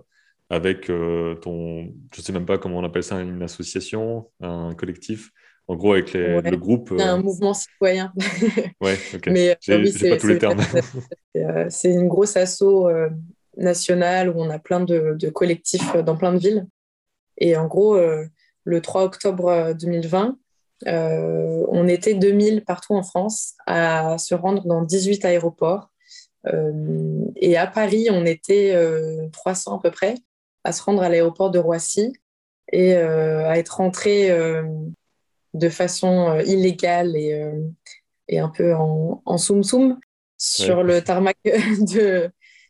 [0.49, 4.73] avec euh, ton, je ne sais même pas comment on appelle ça, une association, un
[4.73, 5.31] collectif,
[5.67, 6.93] en gros, avec les, le groupe.
[6.97, 8.13] Un mouvement citoyen.
[8.81, 9.27] ouais, ok.
[9.27, 10.61] Mais j'ai, pas tous les termes.
[11.69, 12.87] c'est une grosse asso
[13.57, 16.65] nationale où on a plein de, de, collectifs dans plein de villes.
[17.37, 17.99] Et en gros,
[18.69, 20.37] le 3 octobre 2020,
[20.87, 25.89] euh, euh, on était 2000 partout en France à se rendre dans 18 aéroports.
[26.47, 28.77] Euh, et à Paris, on était
[29.33, 30.15] 300 à peu près
[30.65, 32.13] à se rendre à l'aéroport de Roissy
[32.71, 34.29] et à être rentrés
[35.53, 37.51] de façon illégale et,
[38.27, 39.97] et, un peu en, en soum-soum
[40.37, 42.29] sur le tarmac de,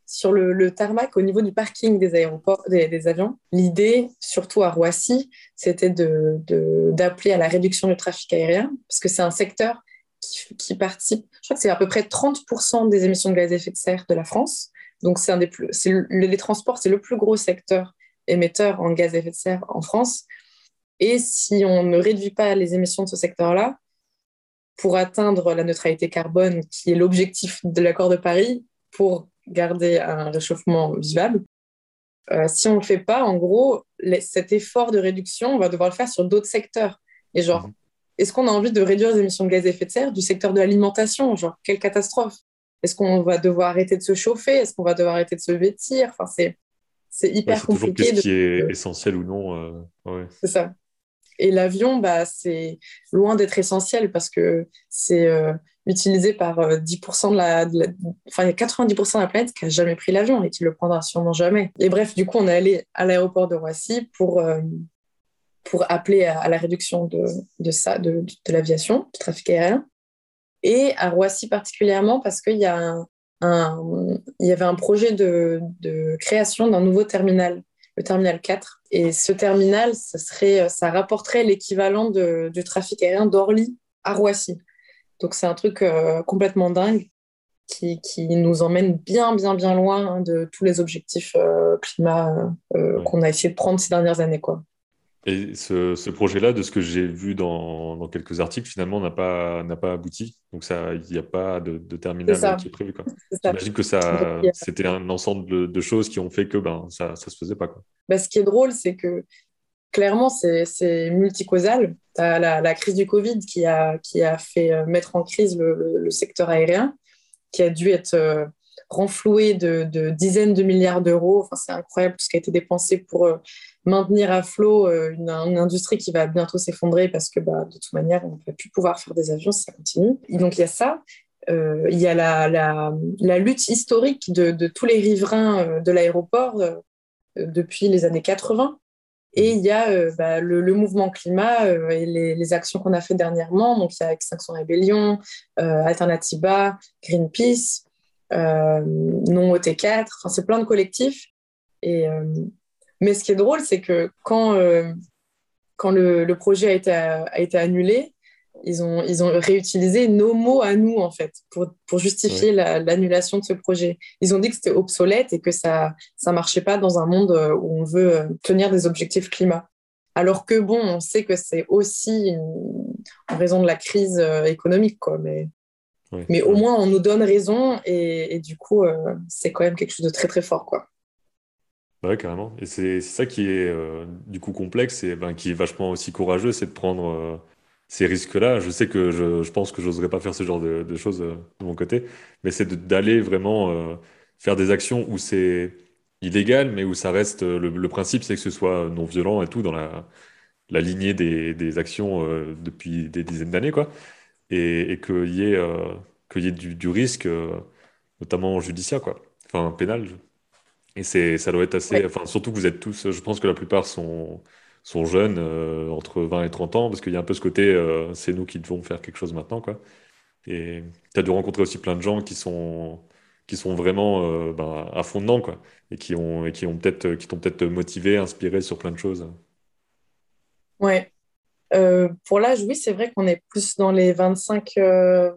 [0.10, 3.38] sur le, tarmac au niveau du parking des aéroports, des, avions.
[3.52, 9.22] L'idée, surtout à Roissy, c'était d'appeler à la réduction du trafic aérien, parce que c'est
[9.22, 9.84] un secteur
[10.58, 13.56] qui, participe, je crois que c'est à peu près 30% des émissions de gaz à
[13.56, 14.72] effet de serre de la France.
[15.04, 15.70] Donc, c'est un des plus,
[16.10, 17.94] les transports, c'est le plus gros secteur
[18.26, 20.26] émetteur en gaz à effet de serre en France.
[21.00, 23.78] Et si on ne réduit pas les émissions de ce secteur-là,
[24.76, 30.32] pour atteindre la neutralité carbone, qui est l'objectif de l'accord de Paris, pour garder un
[30.32, 31.44] réchauffement vivable.
[32.32, 33.84] Euh, si on ne le fait pas, en gros,
[34.22, 37.02] cet effort de réduction, on va devoir le faire sur d'autres secteurs.
[37.34, 37.74] Et genre, mhm.
[38.18, 40.22] est-ce qu'on a envie de réduire les émissions de gaz à effet de serre du
[40.22, 41.36] secteur de l'alimentation?
[41.36, 42.38] Genre, quelle catastrophe
[42.84, 44.58] Est-ce qu'on va devoir arrêter de se chauffer?
[44.58, 46.10] Est-ce qu'on va devoir arrêter de se vêtir?
[46.10, 46.58] Enfin, c'est,
[47.10, 48.04] c'est hyper compliqué.
[48.04, 49.88] C'est ce qui est essentiel ou non.
[50.08, 50.74] Euh, c'est ça.
[51.40, 52.80] Et l'avion, bah, c'est
[53.12, 55.54] loin d'être essentiel parce que c'est euh,
[55.90, 57.86] utilisé par 10% euh, de la,
[58.28, 60.64] Enfin, il y a 90% de la planète qui n'a jamais pris l'avion et qui
[60.64, 61.72] le prendra sûrement jamais.
[61.80, 64.62] Et bref, du coup, on est allé à l'aéroport de Roissy pour, euh,
[65.64, 67.26] pour appeler à, la réduction de,
[67.60, 69.86] de ça, de, de l'aviation, du trafic aérien.
[70.62, 76.82] Et à Roissy particulièrement parce qu'il y, y avait un projet de, de création d'un
[76.82, 77.64] nouveau terminal,
[77.96, 78.82] le terminal 4.
[78.92, 84.60] Et ce terminal, ça, serait, ça rapporterait l'équivalent du trafic aérien d'Orly à Roissy.
[85.20, 87.10] Donc c'est un truc euh, complètement dingue
[87.68, 92.56] qui, qui, nous emmène bien, bien, bien loin hein, de tous les objectifs euh, climat
[92.76, 94.40] euh, qu'on a essayé de prendre ces dernières années.
[94.40, 94.64] Quoi.
[95.26, 99.12] Et ce, ce projet-là, de ce que j'ai vu dans, dans, quelques articles, finalement, n'a
[99.12, 100.38] pas, pas abouti.
[100.52, 102.94] Donc, il n'y a pas de, de terminal qui est prévu.
[103.44, 107.16] J'imagine que ça, c'était un ensemble de, choses qui ont fait que ben, ça ne
[107.16, 107.68] se faisait pas.
[107.68, 107.84] Quoi.
[108.08, 109.26] Bah, ce qui est drôle, c'est que
[109.92, 111.96] clairement, c'est multicausal.
[112.16, 114.00] Tu la, crise du Covid qui a,
[114.38, 116.96] fait euh, mettre en crise le, secteur aérien,
[117.52, 118.46] qui a dû être euh,
[118.90, 121.44] renfloué de, dizaines de milliards d'euros.
[121.44, 123.38] Enfin, c'est incroyable tout ce qui a été dépensé pour euh,
[123.86, 128.26] maintenir à flot une, industrie qui va bientôt s'effondrer parce que bah, de toute manière,
[128.26, 130.18] on ne va plus pouvoir faire des avions si ça continue.
[130.30, 131.02] Donc, il y a ça.
[131.48, 136.62] il y a la, lutte historique de, tous les riverains de l'aéroport
[137.36, 138.78] depuis les années 80
[139.34, 143.02] et il y a euh, bah, le, mouvement climat euh, et les, actions qu'on a
[143.02, 143.78] fait dernièrement.
[143.78, 145.20] Donc, il y a Extinction Rébellion,
[145.60, 147.86] euh, Alternativa, Greenpeace,
[148.32, 150.02] Non OT4.
[150.02, 151.26] Enfin, c'est plein de collectifs.
[151.82, 152.08] Et,
[153.00, 154.60] mais ce qui est drôle, c'est que quand,
[155.78, 158.14] quand le, le, projet a été, a été annulé,
[158.64, 163.40] ils ont, ils ont réutilisé nos mots à nous, en fait, pour, pour justifier l'annulation
[163.40, 163.98] de ce projet.
[164.22, 167.32] Ils ont dit que c'était obsolète et que ça ne marchait pas dans un monde
[167.32, 169.70] euh, où on veut euh, tenir des objectifs climat.
[170.16, 172.36] Alors que, bon, on sait que c'est aussi
[173.30, 175.18] en raison de la crise euh, économique, quoi.
[175.18, 175.48] Mais,
[176.28, 178.84] mais au moins, on nous donne raison et, et du coup,
[179.28, 180.88] c'est quand même quelque chose de très, très fort, quoi.
[182.02, 182.54] Ouais, carrément.
[182.58, 183.72] Et c'est ça qui est
[184.26, 187.40] du coup complexe et ben, qui est vachement aussi courageux, c'est de prendre
[187.90, 188.62] ces risques-là.
[188.62, 191.22] Je sais que je, je pense que j'oserais pas faire ce genre de, de choses
[191.24, 192.06] euh, de mon côté,
[192.46, 193.98] mais c'est d'aller vraiment euh,
[194.40, 195.76] faire des actions où c'est
[196.22, 197.44] illégal, mais où ça reste.
[197.44, 200.08] Euh, le, principe, c'est que ce soit non violent et tout dans la,
[200.70, 202.24] la lignée des, des actions
[202.56, 203.92] depuis des dizaines d'années, quoi.
[204.52, 205.60] Et, et qu'il y ait,
[206.32, 207.28] qu'il y ait du, du risque,
[208.22, 209.22] notamment judiciaire, quoi.
[209.48, 210.08] Enfin, pénal.
[210.96, 212.06] Et c'est, ça doit être assez.
[212.06, 214.44] Enfin, surtout que vous êtes tous, je pense que la plupart sont,
[214.84, 217.42] sont jeunes, euh, entre 20 et 30 ans, parce qu'il y a un peu ce
[217.42, 219.80] côté, euh, c'est nous qui devons faire quelque chose maintenant, quoi.
[220.48, 223.00] Et tu as dû rencontrer aussi plein de gens qui sont,
[223.48, 225.62] qui sont vraiment ben, à fond dedans, quoi,
[225.92, 228.98] et qui ont, et qui ont peut-être, qui t'ont peut-être motivé, inspiré sur plein de
[228.98, 229.30] choses.
[230.80, 231.12] Ouais.
[232.26, 234.74] pour l'âge, oui, c'est vrai qu'on est plus dans les 25,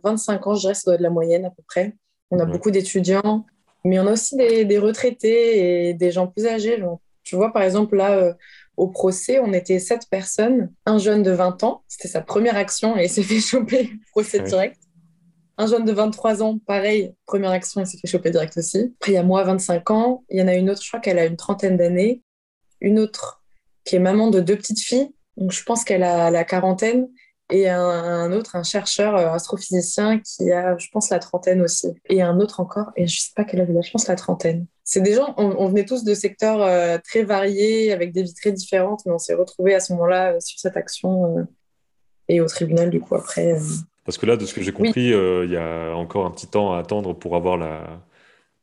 [0.05, 1.94] 25 ans, je dirais, ça doit être la moyenne à peu près.
[2.31, 3.44] On a beaucoup d'étudiants,
[3.85, 6.83] mais on a aussi des, des, retraités et des gens plus âgés.
[7.24, 8.35] tu vois, par exemple, là,
[8.83, 12.99] au procès, on était sept personnes, un jeune de 20 ans, c'était sa première action
[12.99, 14.77] et il s'est fait choper, procès direct.
[15.57, 18.92] Un jeune de 23 ans, pareil, première action, il s'est fait choper direct aussi.
[18.99, 20.25] Après, il y a moi, 25 ans.
[20.31, 22.23] Il y en a une autre, je crois qu'elle a une trentaine d'années.
[22.81, 23.45] Une autre
[23.85, 25.11] qui est maman de deux petites filles.
[25.37, 27.09] Donc, je pense qu'elle a la quarantaine
[27.53, 31.88] et un, autre, un chercheur euh, astrophysicien qui a, je pense, la trentaine aussi.
[32.09, 34.67] Et un autre encore, et je sais pas quelle âge je pense la trentaine.
[34.85, 38.53] C'est des gens, on, venait tous de secteurs euh, très variés, avec des vies très
[38.53, 41.47] différentes, mais on s'est retrouvés à ce moment-là euh, sur cette action
[42.29, 43.59] et au tribunal, du coup, après.
[44.07, 46.73] Parce que là, de ce que j'ai compris, il y a encore un petit temps
[46.73, 48.01] à attendre pour avoir la,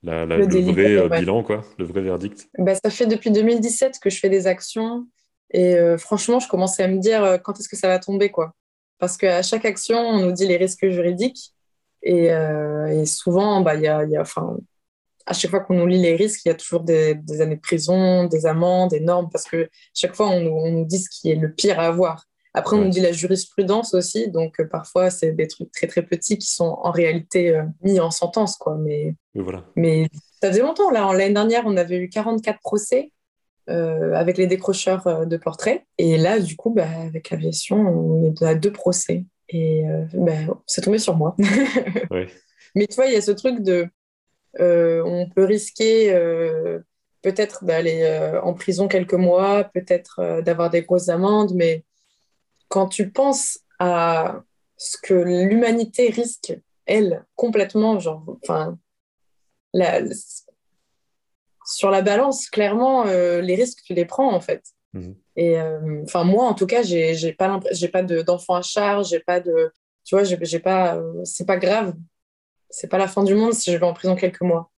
[0.03, 2.49] le, vrai bilan, quoi, le vrai verdict.
[2.57, 5.05] Bah, ça fait depuis 2017 que je fais des actions.
[5.51, 8.55] Et franchement, je commençais à me dire quand est-ce que ça va tomber, quoi.
[8.99, 11.53] Parce qu'à chaque action, on nous dit les risques juridiques.
[12.01, 14.23] Et, euh, souvent, bah, y a, y a,
[15.25, 17.61] à chaque fois qu'on nous lit les risques, il y a toujours des, années de
[17.61, 21.31] prison, des amendes, des normes, parce que chaque fois, on, on nous dit ce qui
[21.31, 22.25] est le pire à avoir.
[22.53, 26.01] Après, on nous dit la jurisprudence aussi, donc euh, parfois, c'est des trucs très très
[26.01, 28.57] petits qui sont en réalité euh, mis en sentence.
[28.57, 28.75] Quoi.
[28.79, 29.63] Mais, voilà.
[29.75, 30.09] mais
[30.41, 30.89] ça faisait longtemps.
[30.89, 33.11] L'année dernière, on avait eu 44 procès
[33.69, 35.85] euh, avec les décrocheurs euh, de portraits.
[35.99, 39.25] Et là, du coup, bah, avec l'aviation, on est à deux procès.
[39.49, 40.33] Et euh, bah,
[40.65, 41.35] c'est tombé sur moi.
[42.75, 43.87] Mais tu vois, il y a ce truc de.
[44.59, 46.11] on peut risquer
[47.21, 51.83] peut-être d'aller en prison quelques mois, peut-être d'avoir des grosses amendes, mais
[52.67, 54.43] quand tu penses à
[54.77, 56.53] ce que l'humanité risque,
[56.85, 58.77] elle, complètement, genre, enfin,
[59.73, 60.01] la,
[61.69, 64.63] sur la balance, clairement, euh, les risques, tu les prends, en fait.
[64.93, 65.15] Mhm.
[65.35, 69.19] Et euh, enfin, moi, en tout cas, j'ai, pas j'ai pas d'enfants à charge, j'ai
[69.19, 69.71] pas de,
[70.03, 71.93] tu vois, j'ai, pas, euh, c'est pas grave,
[72.69, 74.71] c'est pas la fin du monde si je vais en prison quelques mois.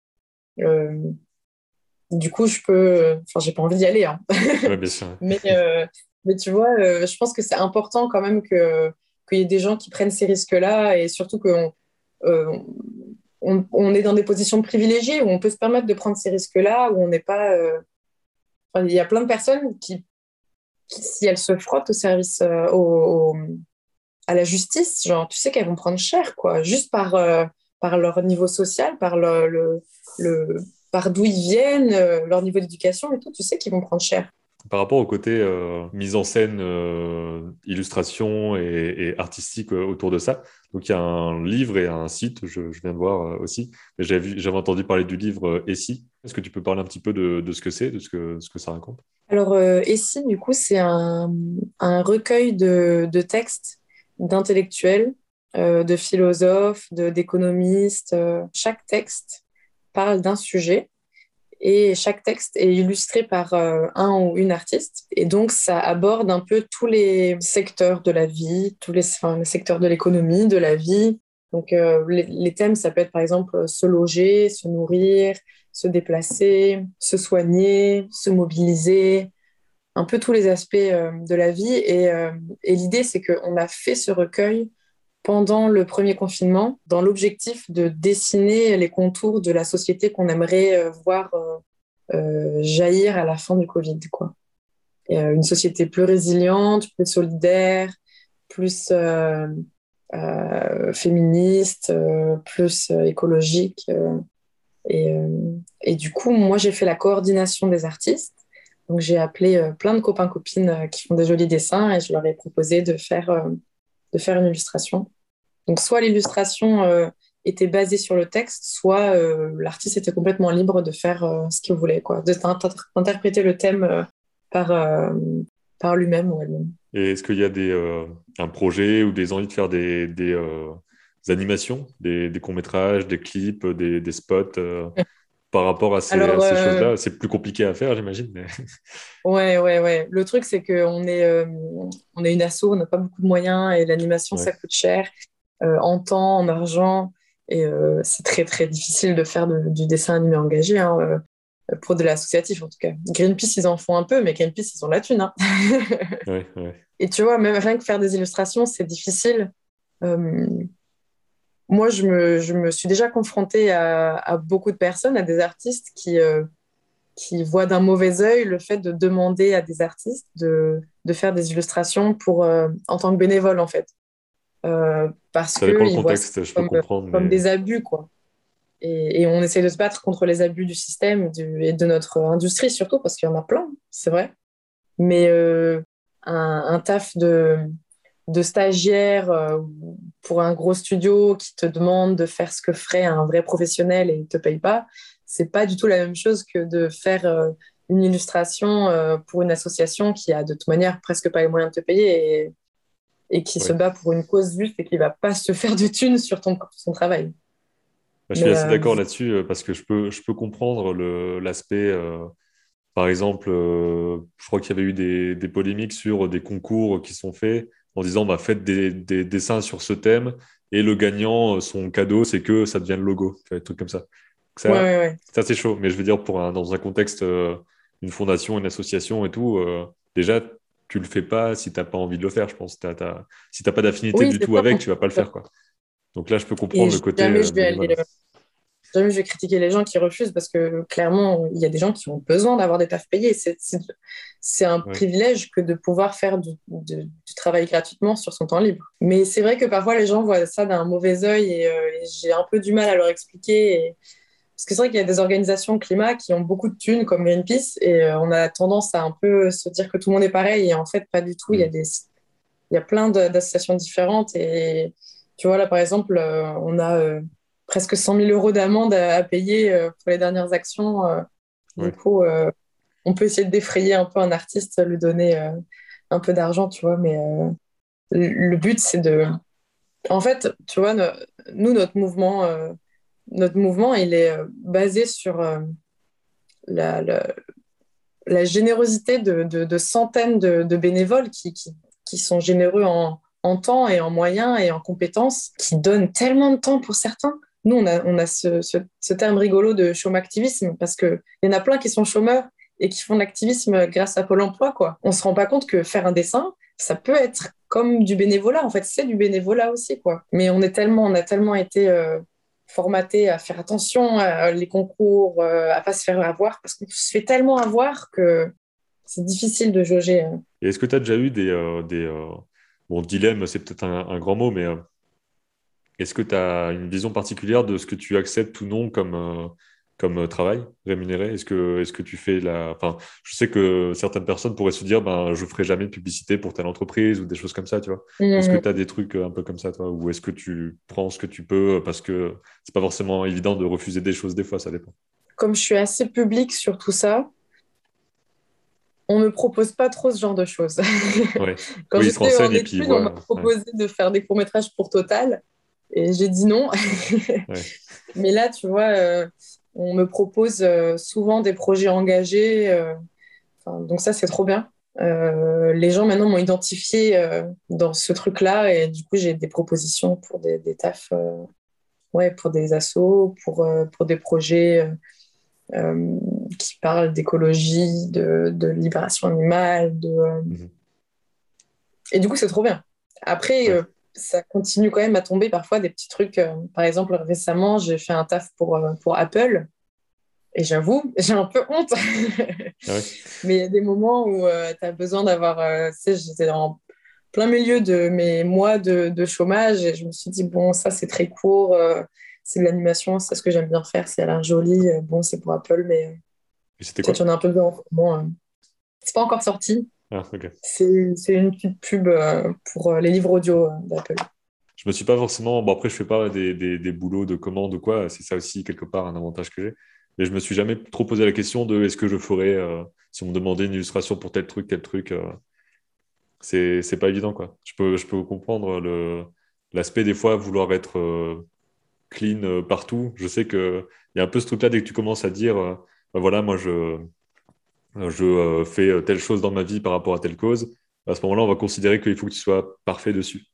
[2.12, 4.20] du coup, je peux, enfin, j'ai pas envie d'y aller, hein.
[4.78, 5.18] bien sûr.
[5.22, 5.40] mais,
[6.26, 8.92] mais tu vois, je pense que c'est important quand même que
[9.30, 11.74] qu'il y ait des gens qui prennent ces risques-là et surtout qu'on
[13.42, 16.92] on, est dans des positions privilégiées où on peut se permettre de prendre ces risques-là,
[16.92, 17.52] où on n'est pas.
[17.54, 17.80] Euh,
[18.76, 20.06] il y a plein de personnes qui,
[20.88, 23.34] si elles se frottent au service, euh,
[24.28, 27.46] à la justice, genre, tu sais qu'elles vont prendre cher, quoi, juste par, euh,
[27.80, 29.82] par leur niveau social, par le,
[30.20, 30.58] le,
[30.92, 31.90] par d'où ils viennent,
[32.28, 34.32] leur niveau d'éducation et tout, tu sais qu'ils vont prendre cher.
[34.70, 40.18] Par rapport au côté euh, mise en scène, euh, illustration et, artistique euh, autour de
[40.18, 40.44] ça,
[40.74, 44.58] donc il y a un livre et un site, je, viens de voir aussi, j'avais
[44.58, 46.06] entendu parler du livre Essie.
[46.24, 48.40] Est-ce que tu peux parler un petit peu de, ce que c'est, de ce que,
[48.40, 49.00] ce que ça raconte?
[49.30, 51.32] Alors, Essie, du coup, c'est un,
[51.80, 53.80] recueil de, de textes
[54.20, 55.14] d'intellectuels,
[55.56, 58.16] de philosophes, d'économistes.
[58.54, 59.44] chaque texte
[59.94, 60.90] parle d'un sujet
[61.62, 65.06] et chaque texte est illustré par euh, un ou une artiste.
[65.16, 69.80] Et donc, ça aborde un peu tous les secteurs de la vie, tous les, secteurs
[69.80, 71.20] de l'économie, de la vie.
[71.54, 75.36] Donc, euh, les, thèmes, ça peut être par exemple se loger, se nourrir,
[75.72, 79.30] se déplacer, se soigner, se mobiliser,
[79.94, 81.74] un peu tous les aspects euh, de la vie.
[81.74, 82.10] Et,
[82.64, 84.72] et l'idée, c'est qu'on a fait ce recueil
[85.24, 90.76] pendant le premier confinement dans l'objectif de dessiner les contours de la société qu'on aimerait
[90.76, 91.58] euh, voir euh,
[92.14, 94.00] euh, jaillir à la fin du Covid.
[94.12, 94.34] Quoi.
[95.10, 97.94] une société plus résiliente, plus solidaire,
[98.50, 98.92] plus
[100.94, 101.94] féministe,
[102.46, 103.90] plus écologique.
[104.90, 105.16] Et,
[105.82, 108.36] et, du coup, moi, j'ai fait la coordination des artistes.
[108.90, 112.34] Donc, j'ai appelé plein de copains-copines qui font des jolis dessins et je leur ai
[112.34, 113.30] proposé de faire
[114.14, 115.10] de faire une illustration.
[115.68, 117.08] Donc, soit l'illustration euh,
[117.46, 121.62] était basée sur le texte, soit euh, l'artiste était complètement libre de faire euh, ce
[121.62, 124.08] qu'il voulait, quoi, d'interpréter le thème
[124.50, 124.68] par,
[125.80, 126.68] par lui-même ou elle-même.
[126.94, 127.72] Et est-ce qu'il y a des,
[128.38, 130.38] un projet ou des envies de faire des, des,
[131.30, 134.60] animations, des, des courts-métrages, des clips, des, des spots
[135.52, 138.32] par rapport à ces, choses-là C'est plus compliqué à faire, j'imagine.
[138.34, 138.46] Mais...
[139.26, 140.08] ouais, ouais, ouais.
[140.10, 141.46] Le truc, c'est qu'on est,
[142.16, 145.08] on est une asso, on n'a pas beaucoup de moyens et l'animation, ça coûte cher.
[145.64, 147.14] Euh, en temps, en argent.
[147.48, 150.80] Et euh, c'est très, très difficile de faire du dessin animé engagé.
[150.80, 151.22] Hein.
[151.82, 152.92] pour de l'associatif en tout cas.
[153.08, 155.22] Greenpeace, ils en font un peu, mais Greenpeace, ils ont la thune.
[155.22, 155.34] Hein.
[157.00, 159.52] Et tu vois, même rien que faire des illustrations, c'est difficile.
[160.04, 160.48] Euh,
[161.72, 165.40] moi, je me, je me, suis déjà confrontée à, à, beaucoup de personnes, à des
[165.40, 166.44] artistes qui, euh,
[167.16, 171.34] qui voient d'un mauvais œil le fait de demander à des artistes de, de faire
[171.34, 173.88] des illustrations pour, euh, en tant que bénévole, en fait.
[175.32, 177.12] parce que le contexte, je peux comme, comprendre.
[177.12, 178.10] Comme des abus, quoi.
[178.82, 182.72] Et, on essaie de se battre contre les abus du système et de notre industrie
[182.72, 184.34] surtout, parce qu'il y en a plein, c'est vrai.
[184.98, 185.82] Mais euh,
[186.24, 187.60] un, taf de,
[188.32, 189.60] de stagiaire euh,
[190.22, 194.10] pour un gros studio qui te demande de faire ce que ferait un vrai professionnel
[194.10, 194.88] et ne te paye pas,
[195.26, 197.50] c'est pas du tout la même chose que de faire euh,
[197.90, 198.88] une illustration
[199.28, 202.46] pour une association qui a de toute manière presque pas les moyens de te payer
[202.46, 202.54] et,
[203.32, 205.88] et qui se bat pour une cause juste et qui va pas se faire de
[205.88, 207.34] thunes sur ton, son travail.
[208.32, 210.94] Bah, je suis assez d'accord là-dessus euh, parce que je peux, je peux comprendre
[211.40, 211.90] l'aspect.
[211.90, 212.26] Euh,
[212.94, 217.02] par exemple, euh, je crois qu'il y avait eu des, des, polémiques sur des concours
[217.02, 220.34] qui sont faits en disant bah, faites des, des, dessins sur ce thème
[220.72, 224.06] et le gagnant, son cadeau, c'est que ça devienne le logo, des trucs comme ça.
[224.58, 225.78] Ça, ouais, c'est chaud.
[225.80, 229.60] Mais je veux dire, pour dans un contexte, une fondation, une association et tout,
[230.16, 230.42] déjà,
[230.92, 232.78] tu le fais pas si tu n'as pas envie de le faire, je pense.
[232.84, 235.32] As, Si tu n'as pas d'affinité du tout avec, tu vas pas le faire.
[235.32, 235.44] Quoi.
[236.16, 237.24] Donc là, je peux comprendre le côté.
[237.24, 237.96] Jamais je, vais aller,
[238.94, 241.78] jamais je vais critiquer les gens qui refusent parce que clairement, il y a des
[241.78, 243.36] gens qui ont besoin d'avoir des tafs payés.
[244.42, 246.52] C'est un privilège que de pouvoir faire du,
[247.36, 248.84] travail gratuitement sur son temps libre.
[249.00, 251.90] Mais c'est vrai que parfois, les gens voient ça d'un mauvais œil et, euh,
[252.22, 253.96] j'ai un peu du mal à leur expliquer.
[254.56, 257.06] Parce que c'est vrai qu'il y a des organisations climat qui ont beaucoup de thunes,
[257.06, 260.16] comme Greenpeace, et euh, on a tendance à un peu se dire que tout le
[260.16, 261.54] monde est pareil, et en fait, pas du tout.
[261.54, 261.72] Il y a, mm.
[261.72, 261.84] des...
[262.70, 264.94] il y a plein d'associations différentes, et
[265.38, 267.22] tu vois, là, par exemple, euh, on a
[267.72, 271.08] presque 100 000 euros d'amende à, payer euh, pour les dernières actions.
[271.08, 271.22] Euh.
[271.78, 272.52] Du coup, euh,
[273.06, 275.40] on peut essayer de défrayer un peu un artiste, lui donner
[276.10, 277.18] un peu d'argent, tu vois, mais
[278.12, 279.26] le but, c'est de...
[280.10, 280.94] En fait, tu vois,
[281.54, 282.46] nous, notre mouvement,
[283.32, 285.42] notre mouvement, il est basé sur
[286.68, 293.58] la, la, générosité de, de, centaines de, bénévoles qui, qui, qui, sont généreux en, en,
[293.58, 297.78] temps et en moyens et en compétences, qui donnent tellement de temps pour certains nous,
[297.78, 302.04] on a, ce, terme rigolo de chôme-activisme parce qu'il y en a plein qui sont
[302.04, 302.46] chômeurs
[302.80, 304.72] et qui font de l'activisme grâce à Pôle emploi.
[304.72, 304.98] Quoi.
[305.04, 308.16] On ne se rend pas compte que faire un dessin, ça peut être comme du
[308.16, 308.66] bénévolat.
[308.66, 310.02] En fait, c'est du bénévolat aussi.
[310.02, 310.24] Quoi.
[310.32, 312.20] Mais on, est tellement, on a tellement été euh,
[312.68, 316.86] formaté à faire attention à les concours, euh, à pas se faire avoir, parce qu'on
[316.90, 318.52] se fait tellement avoir que
[319.06, 320.22] c'est difficile de jauger.
[320.22, 320.42] Hein.
[320.62, 321.50] est-ce que tu as déjà eu des...
[321.50, 322.10] Euh, des
[322.90, 324.66] bon, dilemme, c'est peut-être un, un, grand mot, mais
[326.02, 329.16] est-ce que tu as une vision particulière de ce que tu acceptes ou non comme,
[329.16, 329.48] euh,
[329.98, 331.34] comme euh, travail rémunéré?
[331.34, 332.72] Est-ce que, est que tu fais la.
[332.76, 335.90] Enfin, je sais que certaines personnes pourraient se dire ben, je ne ferai jamais de
[335.90, 338.04] publicité pour telle entreprise ou des choses comme ça, tu vois.
[338.20, 338.62] Est-ce que mmh.
[338.62, 339.90] tu as des trucs euh, un peu comme ça, toi?
[339.90, 343.56] Ou est-ce que tu prends ce que tu peux parce que c'est pas forcément évident
[343.56, 344.94] de refuser des choses des fois, ça dépend.
[345.36, 347.30] Comme je suis assez public sur tout ça,
[349.12, 350.76] on me propose pas trop ce genre de choses.
[351.90, 355.42] Quand oui, j'étais en études, on m'a proposé de faire des courts-métrages pour Total.
[355.94, 356.70] Et j'ai dit non.
[358.16, 359.28] Mais là, tu vois, euh,
[359.76, 362.70] on me propose euh, souvent des projets engagés.
[362.70, 362.96] Euh,
[363.66, 364.70] donc ça, c'est trop bien.
[364.98, 370.40] les gens maintenant m'ont identifié dans ce truc-là et du coup, j'ai des propositions pour
[370.40, 371.14] des, des tafs,
[372.14, 374.92] ouais, pour des assos, pour, pour des projets
[375.72, 379.98] qui parlent d'écologie, de, de, libération animale.
[380.00, 380.70] De, mhm.
[382.12, 382.84] Et du coup, c'est trop bien.
[383.22, 383.68] Après,
[384.14, 386.38] ça continue quand même à tomber parfois des petits trucs.
[386.38, 389.68] Euh, par exemple, récemment, j'ai fait un taf pour, euh, pour Apple.
[390.54, 391.92] Et j'avoue, j'ai un peu honte.
[392.88, 393.00] Ah
[393.44, 395.58] Mais il y a des moments où euh, tu as besoin d'avoir.
[395.92, 396.80] tu sais, j'étais en
[397.32, 400.92] plein milieu de mes mois de, de, chômage et je me suis dit, bon, ça,
[400.92, 401.78] c'est très court.
[402.44, 404.10] c'est de l'animation, c'est ce que j'aime bien faire.
[404.10, 404.82] C'est à l'air joli.
[405.04, 406.20] bon, c'est pour Apple, mais.
[406.82, 408.30] C'était quoi Tu en as un peu besoin.
[409.00, 409.88] C'est pas encore sorti.
[410.14, 410.24] Ah,
[410.62, 414.16] c'est une petite pub euh, pour euh, les livres audio euh, d'Apple.
[414.76, 415.64] Je me suis pas forcément.
[415.64, 418.10] Bon, après, je fais pas des, des, des boulots de commande ou quoi.
[418.10, 419.74] C'est ça aussi, quelque part, un avantage que j'ai.
[420.18, 422.58] Mais je me suis jamais trop posé la question de est-ce que je ferais,
[423.12, 425.14] si on me demandait une illustration pour tel truc, tel truc.
[426.42, 427.58] c'est pas évident, quoi.
[427.64, 429.32] Je peux, je peux comprendre
[429.72, 431.46] l'aspect, des fois, vouloir être
[432.10, 433.14] clean partout.
[433.16, 433.86] Je sais qu'il
[434.16, 436.58] y a un peu ce truc-là, dès que tu commences à dire, bah voilà, moi,
[436.58, 436.98] je
[437.96, 440.72] je euh, fais euh, telle chose dans ma vie par rapport à telle cause,
[441.08, 443.46] à ce moment-là, on va considérer qu'il faut que tu sois parfait dessus.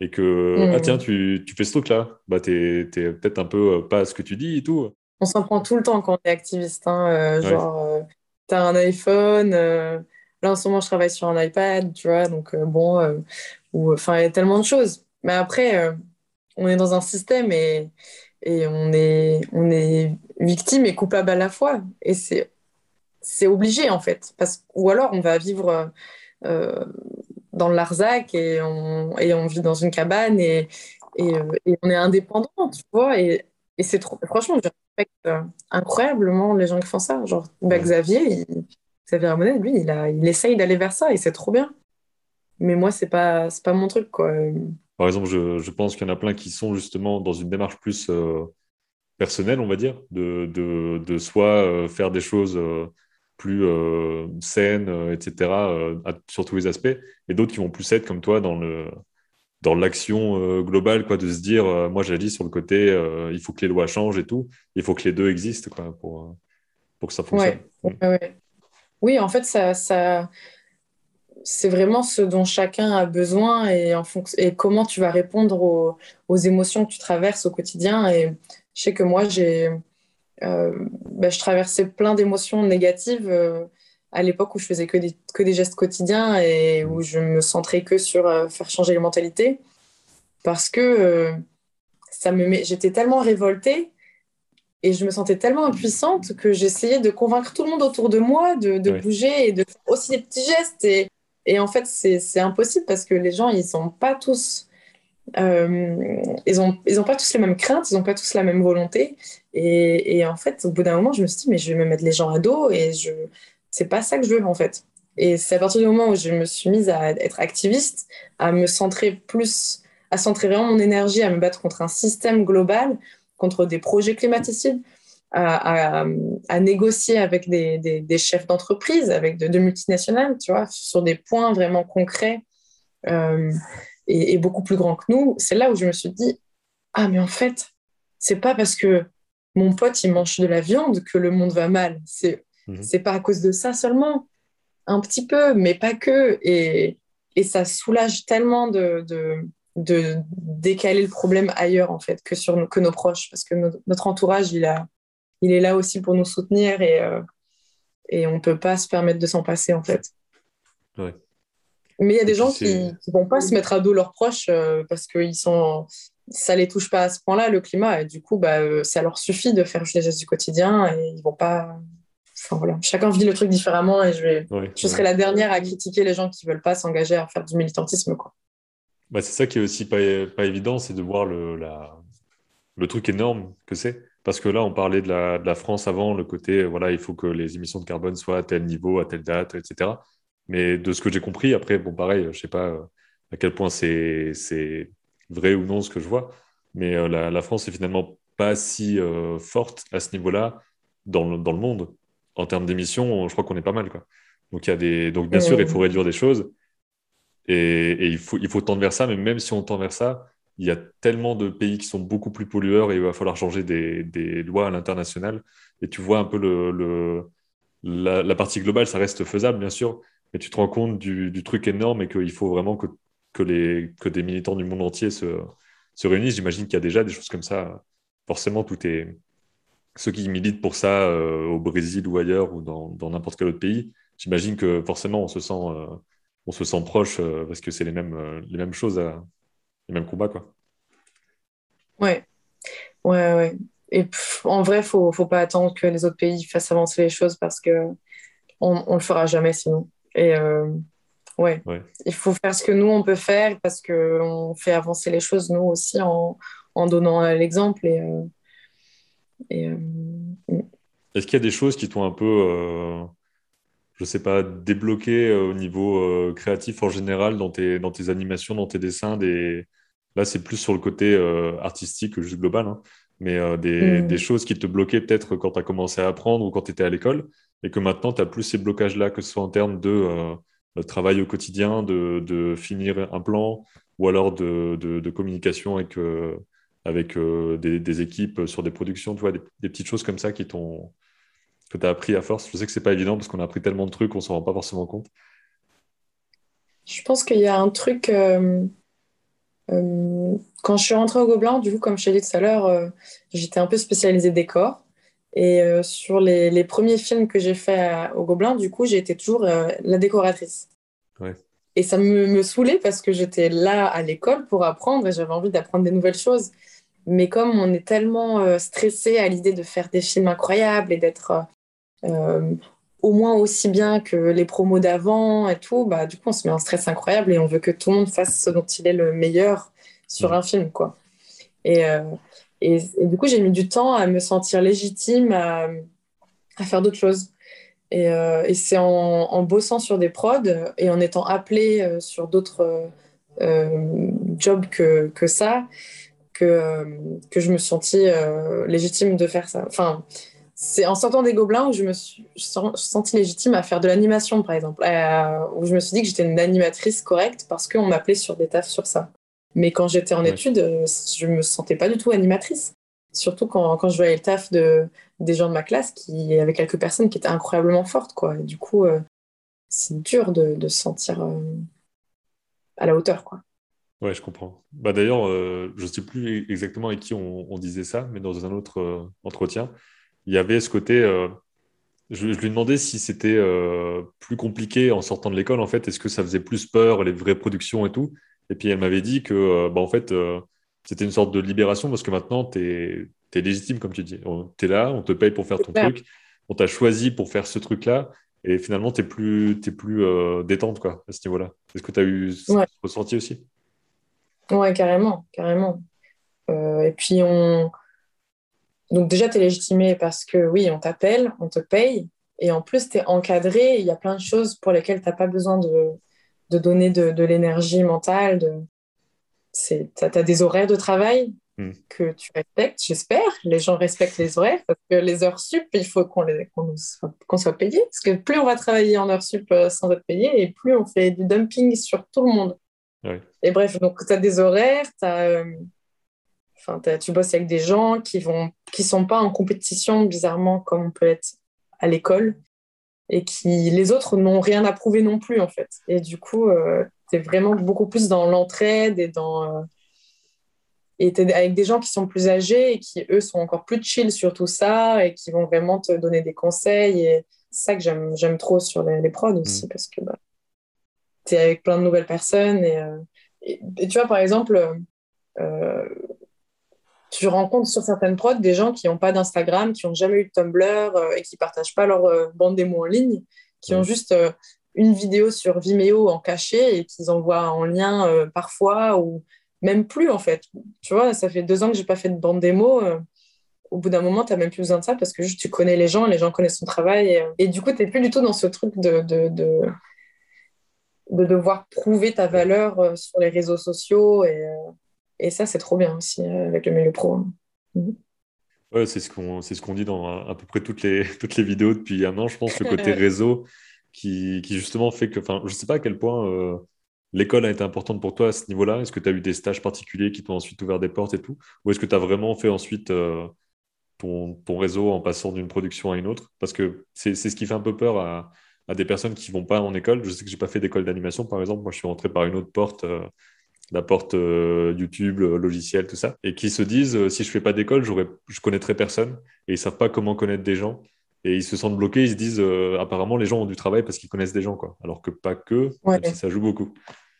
[0.00, 0.80] Et que, ah mmh.
[0.80, 4.04] tiens, tu, tu fais ce truc-là, bah, tu es, peut-être un peu euh, pas à
[4.04, 4.94] ce que tu dis et tout.
[5.20, 6.86] on s'en prend tout le temps quand on est activiste.
[6.86, 8.06] Hein, genre,
[8.48, 9.50] tu as un iPhone.
[9.50, 10.02] là,
[10.42, 12.28] en ce moment, je travaille sur un iPad, tu vois.
[12.28, 13.24] Donc, bon,
[13.74, 15.04] enfin, il y a tellement de choses.
[15.24, 15.96] Mais après,
[16.56, 17.90] on est dans un système et,
[18.42, 21.80] et on, est, on est victime et coupable à la fois.
[22.02, 22.52] Et c'est
[23.20, 24.34] c'est obligé en fait.
[24.36, 25.90] Parce, ou alors on va vivre
[26.44, 26.84] euh,
[27.52, 30.68] dans le Larzac et on, et on vit dans une cabane et,
[31.16, 31.50] et, euh,
[31.82, 33.20] on est indépendant, tu vois.
[33.20, 33.44] Et,
[33.76, 34.18] et c'est trop.
[34.24, 37.24] Franchement, je respecte euh, incroyablement les gens qui font ça.
[37.24, 38.64] Genre bah, Xavier, il,
[39.06, 41.74] Xavier Ramonet, lui, il, a, il essaye d'aller vers ça et c'est trop bien.
[42.60, 44.32] Mais moi, c'est pas, pas mon truc, quoi.
[44.96, 47.48] Par exemple, je, je pense qu'il y en a plein qui sont justement dans une
[47.48, 48.10] démarche plus
[49.16, 52.58] personnelle, on va dire, de, de, de soit faire des choses
[53.38, 55.94] plus euh, saine, euh, etc., euh,
[56.28, 56.88] sur tous les aspects,
[57.28, 58.90] et d'autres qui vont plus être comme toi dans le
[59.60, 62.96] dans l'action globale, quoi, de se dire, moi j'agis sur le côté,
[63.32, 65.98] il faut que les lois changent et tout, il faut que les deux existent quoi,
[65.98, 66.36] pour,
[67.00, 67.58] pour que ça fonctionne.
[69.02, 70.30] Oui, en fait, ça, ça...
[71.42, 74.36] c'est vraiment ce dont chacun a besoin et, en fonction...
[74.38, 75.98] et comment tu vas répondre aux...
[76.28, 78.08] aux émotions que tu traverses au quotidien.
[78.10, 78.36] Et
[78.74, 79.76] je sais que moi, j'ai euh,
[80.42, 83.64] bah, je traversais plein d'émotions négatives euh,
[84.12, 87.40] à l'époque où je faisais que des, que des gestes quotidiens et où je me
[87.40, 89.60] centrais que sur euh, faire changer les mentalités.
[90.44, 91.34] Parce que
[92.10, 93.90] ça me j'étais tellement révoltée
[94.84, 98.20] et je me sentais tellement impuissante que j'essayais de convaincre tout le monde autour de
[98.20, 100.84] moi de, de bouger et de faire aussi des petits gestes.
[100.84, 101.08] Et,
[101.44, 104.67] et en fait c'est impossible parce que les gens ils sont pas tous
[105.36, 109.16] euh, ils n'ont pas tous les mêmes craintes, ils n'ont pas tous la même volonté.
[109.52, 111.84] Et, en fait, au bout d'un moment, je me suis dit, mais je vais me
[111.84, 113.10] mettre les gens à dos et je
[113.70, 114.84] c'est pas ça que je veux en fait.
[115.16, 118.08] Et c'est à partir du moment où je me suis mise à être activiste,
[118.38, 122.44] à me centrer plus, à centrer vraiment mon énergie, à me battre contre un système
[122.44, 122.96] global,
[123.36, 124.80] contre des projets climaticides,
[125.32, 126.04] à,
[126.60, 132.40] négocier avec des chefs d'entreprise, avec de, multinationales, tu vois, sur des points vraiment concrets.
[133.08, 133.52] Euh,
[134.08, 136.40] et, beaucoup plus grand que nous, c'est là où je me suis dit
[136.94, 137.68] ah mais en fait
[138.18, 139.04] c'est pas parce que
[139.54, 142.00] mon pote il mange de la viande que le monde va mal.
[142.04, 142.82] C'est mhm.
[142.82, 144.28] c'est pas à cause de ça seulement,
[144.86, 146.38] un petit peu, mais pas que.
[146.42, 146.98] Et,
[147.36, 149.46] et ça soulage tellement de, de,
[149.76, 153.54] de, décaler le problème ailleurs en fait que sur que nos proches, parce que
[153.86, 154.88] notre entourage il a
[155.40, 157.20] il est là aussi pour nous soutenir et euh,
[158.08, 160.10] et on peut pas se permettre de s'en passer en fait.
[160.96, 161.14] Ouais.
[161.98, 164.12] Mais il y a des gens qui ne vont pas se mettre à dos leurs
[164.12, 165.86] proches euh, parce que ils sont...
[166.28, 168.02] ça ne les touche pas à ce point-là, le climat.
[168.02, 171.14] Et du coup, bah, euh, ça leur suffit de faire les gestes du quotidien et
[171.16, 171.76] ils vont pas.
[172.44, 172.78] Enfin, voilà.
[172.82, 174.46] Chacun vit le truc différemment et je, vais...
[174.76, 177.44] je serai la dernière à critiquer les gens qui ne veulent pas s'engager à faire
[177.44, 178.16] du militantisme.
[178.16, 178.32] Quoi.
[179.10, 179.96] Bah, c'est ça qui est aussi pas,
[180.36, 181.96] pas évident, c'est de voir le, la...
[182.76, 184.02] le truc énorme que c'est.
[184.22, 186.98] Parce que là, on parlait de la, de la France avant, le côté, voilà, il
[186.98, 189.90] faut que les émissions de carbone soient à tel niveau, à telle date, etc.
[190.48, 192.82] Mais de ce que j'ai compris, après, bon, pareil, je sais pas euh,
[193.32, 194.32] à quel point c'est
[195.30, 196.30] vrai ou non ce que je vois,
[196.74, 200.62] mais euh, la, la, France est finalement pas si euh, forte à ce niveau-là
[201.06, 201.94] dans le, dans le monde.
[202.34, 203.90] En termes d'émissions, je crois qu'on est pas mal.
[203.90, 204.06] Quoi.
[204.52, 205.10] Donc, y a des...
[205.12, 206.50] Donc, bien sûr, il faut réduire des choses
[207.46, 209.92] et, et, il, faut, il faut tendre vers ça, mais même si on tend vers
[209.92, 213.12] ça, il y a tellement de pays qui sont beaucoup plus pollueurs et il va
[213.12, 215.42] falloir changer des, des lois à l'international.
[215.82, 217.30] Et tu vois un peu le, le
[217.82, 220.00] la, la, partie globale, ça reste faisable, bien sûr,
[220.32, 222.88] mais tu te rends compte du, truc énorme et qu'il faut vraiment que,
[223.42, 225.40] des militants du monde entier se,
[225.94, 226.36] se réunissent.
[226.36, 227.84] J'imagine qu'il y a déjà des choses comme ça.
[228.26, 228.76] Forcément, tout.
[229.96, 233.58] Ceux qui militent pour ça euh, au Brésil ou ailleurs ou dans n'importe quel autre
[233.58, 235.86] pays, j'imagine que forcément on se sent, euh,
[236.46, 240.06] on se sent proche euh, parce que c'est les mêmes, les mêmes choses, les mêmes
[240.06, 240.28] combats.
[240.28, 240.54] Quoi.
[241.98, 242.24] Ouais,
[243.04, 243.56] ouais, ouais.
[243.90, 244.06] Et
[244.44, 247.36] en vrai, il faut, faut pas attendre que les autres pays fassent avancer les choses
[247.36, 247.88] parce que
[248.60, 249.88] on, on le fera jamais sinon.
[250.14, 250.72] Et euh,
[251.38, 251.62] ouais.
[252.06, 255.50] il faut faire ce que nous, on peut faire parce qu'on fait avancer les choses,
[255.50, 256.38] nous aussi, en,
[256.74, 257.86] en donnant l'exemple.
[257.86, 258.24] Et, euh,
[259.50, 260.62] et euh,
[261.14, 263.06] Est-ce qu'il y a des choses qui t'ont un peu,
[263.94, 268.66] je sais pas, débloqué au niveau créatif en général dans tes, dans tes animations, dans
[268.66, 269.66] tes dessins des...
[270.16, 271.16] Là, c'est plus sur le côté
[271.60, 272.66] artistique que juste global.
[272.66, 272.82] Hein.
[273.20, 274.06] mais des, mm.
[274.08, 276.72] des, choses qui te bloquaient peut-être quand tu as commencé à apprendre ou quand tu
[276.72, 277.28] étais à l'école
[277.62, 280.36] et que maintenant, tu n'as plus ces blocages-là, que ce soit en termes de euh,
[280.82, 283.64] travail au quotidien, de, finir un plan,
[283.98, 286.38] ou alors de, communication avec, euh,
[286.86, 290.56] euh, des, équipes sur des productions, tu vois, des, petites choses comme ça que tu
[291.82, 292.48] as appris à force.
[292.50, 294.34] Je sais que c'est pas évident parce qu'on a appris tellement de trucs ne s'en
[294.34, 295.08] rend pas forcément compte.
[296.86, 298.10] Je pense qu'il y a un truc.
[299.66, 302.92] quand je suis rentrée au Gobelin, du coup, comme je t'ai dit tout à l'heure,
[303.34, 304.82] j'étais un peu spécialisée décor.
[305.40, 309.42] Et sur les, premiers films que j'ai fait au Gobelin, du coup, j'ai été toujours
[309.42, 310.68] la décoratrice.
[311.76, 315.32] Et ça me, me saoulait parce que j'étais là à l'école pour apprendre et j'avais
[315.32, 316.50] envie d'apprendre des nouvelles choses.
[317.06, 321.46] Mais comme on est tellement stressé à l'idée de faire des films incroyables et d'être
[322.02, 326.48] au moins aussi bien que les promos d'avant et tout, bah, du coup, on se
[326.48, 328.88] met en stress incroyable et on veut que tout le monde fasse ce dont il
[328.88, 329.70] est le meilleur
[330.08, 330.96] sur un film, quoi.
[331.64, 331.84] Et,
[332.62, 335.68] euh, et, du coup, j'ai mis du temps à me sentir légitime à,
[336.64, 337.30] faire d'autres choses.
[337.90, 340.42] Et, euh, c'est en, bossant sur des prods
[340.76, 342.90] et en étant appelée euh, sur d'autres
[344.38, 345.64] jobs que, que ça
[346.32, 346.84] que,
[347.30, 348.06] que je me sentis
[348.66, 349.64] légitime de faire ça.
[349.66, 350.04] Enfin,
[350.60, 354.42] c'est en sortant des Gobelins où je me suis sentie légitime à faire de l'animation,
[354.42, 357.86] par exemple, euh, où je me suis dit que j'étais une animatrice correcte parce qu'on
[357.86, 359.08] m'appelait sur des tafs sur ça.
[359.58, 362.74] Mais quand j'étais en études, euh, je me sentais pas du tout animatrice.
[363.12, 364.88] Surtout quand, quand je voyais le taf de,
[365.18, 368.14] des gens de ma classe, qui, il y avait quelques personnes qui étaient incroyablement fortes.
[368.14, 368.38] Quoi.
[368.38, 369.00] Et du coup, euh,
[369.68, 371.26] c'est dur de, de, se sentir
[372.76, 373.24] à la hauteur.
[373.24, 373.42] Quoi.
[374.00, 374.62] Ouais, je comprends.
[374.72, 378.46] Bah, D'ailleurs, je ne sais plus exactement avec qui on, on, disait ça, mais dans
[378.46, 379.72] un autre entretien,
[380.28, 381.02] il y avait ce côté.
[381.02, 381.28] Euh,
[382.10, 385.88] je, lui demandais si c'était euh, plus compliqué en sortant de l'école, en fait.
[385.88, 388.12] Est-ce que ça faisait plus peur, les vraies productions et tout?
[388.50, 390.12] Et puis elle m'avait dit que, euh, bah, en fait,
[390.84, 394.20] c'était une sorte de libération parce que maintenant, tu es, légitime, comme tu dis.
[394.56, 396.04] Tu es là, on te paye pour faire ton truc,
[396.48, 398.10] on t'a choisi pour faire ce truc-là.
[398.44, 400.04] Et finalement, tu es plus, es plus
[400.44, 401.50] détente quoi, à ce niveau-là.
[401.74, 403.44] Est-ce que tu as eu ce ressenti aussi?
[404.50, 405.82] Ouais, carrément, carrément.
[406.48, 407.70] et puis, on
[408.90, 412.62] donc déjà, tu es légitimé parce que oui, on t'appelle, on te paye, et en
[412.62, 415.26] plus, tu es encadré, il y a plein de choses pour lesquelles tu n'as pas
[415.26, 415.90] besoin de,
[416.50, 418.38] de donner de, de l'énergie mentale.
[418.38, 418.64] De...
[419.52, 421.72] Tu as, des horaires de travail hmm.
[421.88, 423.32] que tu respectes, j'espère.
[423.44, 426.26] Les gens respectent les horaires parce que les heures sup, il faut qu'on
[427.26, 427.80] qu'on soit payé.
[427.80, 430.76] Parce que plus on va travailler en heures sup euh, sans être payé, et plus
[430.76, 432.58] on fait du dumping sur tout le monde.
[433.42, 435.28] Et bref, donc tu as des horaires, tu as...
[435.28, 435.44] Euh,
[437.00, 440.90] tu bosses avec des gens qui vont qui sont pas en compétition bizarrement comme on
[440.90, 441.36] peut être
[441.78, 442.36] à l'école
[443.08, 445.68] et qui les autres n'ont rien à prouver non plus en fait.
[445.88, 449.62] Et du coup, euh, tu es vraiment beaucoup plus dans l'entraide et dans euh,
[450.98, 453.82] et es avec des gens qui sont plus âgés et qui eux sont encore plus
[453.82, 457.74] chill sur tout ça et qui vont vraiment te donner des conseils et c'est ça
[457.76, 459.68] que j'aime j'aime trop sur les, les prods aussi mm.
[459.68, 460.16] parce que bah,
[461.24, 462.98] tu es avec plein de nouvelles personnes et, euh,
[463.42, 464.80] et, et, tu vois par exemple
[467.10, 470.24] tu rencontres sur certaines prods des gens qui n'ont pas d'Instagram, qui n'ont jamais eu
[470.24, 473.22] de Tumblr euh, et qui partagent pas leur euh, bande démo en ligne,
[473.60, 474.30] qui ont juste euh,
[474.74, 479.24] une vidéo sur Vimeo en cachet et qu'ils envoient en lien parfois ou
[479.60, 480.42] même plus en fait.
[480.82, 482.80] Tu vois, ça fait deux ans que j'ai pas fait de bande démo.
[483.72, 485.50] au bout d'un moment, tu n'as même plus besoin de ça parce que juste tu
[485.50, 487.20] connais les gens, les gens connaissent ton travail.
[487.38, 489.62] Et, du coup, tu n'es plus du tout dans ce truc de, de, de,
[491.10, 494.46] de devoir prouver ta valeur sur les réseaux sociaux et
[495.18, 497.24] et ça, c'est trop bien aussi euh, avec le milieu pro.
[497.74, 497.96] Mhm.
[498.72, 501.44] Ouais, c'est ce qu'on ce qu'on dit dans à, peu près toutes les, toutes les
[501.44, 502.28] vidéos depuis un an.
[502.28, 503.46] Je pense le côté réseau
[503.92, 506.58] qui, qui, justement fait que, enfin, je ne sais pas à quel point euh,
[507.12, 508.80] l'école a été importante pour toi à ce niveau-là.
[508.80, 511.22] Est-ce que tu as eu des stages particuliers qui t'ont ensuite ouvert des portes et
[511.22, 511.38] tout?
[511.64, 513.26] Ou est-ce que tu as vraiment fait ensuite euh,
[513.98, 516.32] ton, ton, réseau en passant d'une production à une autre?
[516.38, 518.32] Parce que c'est ce qui fait un peu peur à,
[518.68, 520.04] à des personnes qui vont pas en école.
[520.04, 521.62] Je sais que j'ai pas fait d'école d'animation, par exemple.
[521.62, 522.84] Moi, je suis rentré par une autre porte
[523.82, 527.52] porte euh, YouTube, logiciel, tout ça, et qui se disent euh, si je fais pas
[527.52, 530.82] d'école, je connaîtrai personne, et ils savent pas comment connaître des gens,
[531.24, 533.82] et ils se sentent bloqués, ils se disent euh, apparemment les gens ont du travail
[533.82, 535.70] parce qu'ils connaissent des gens, quoi, alors que pas que,
[536.14, 536.72] ça joue beaucoup.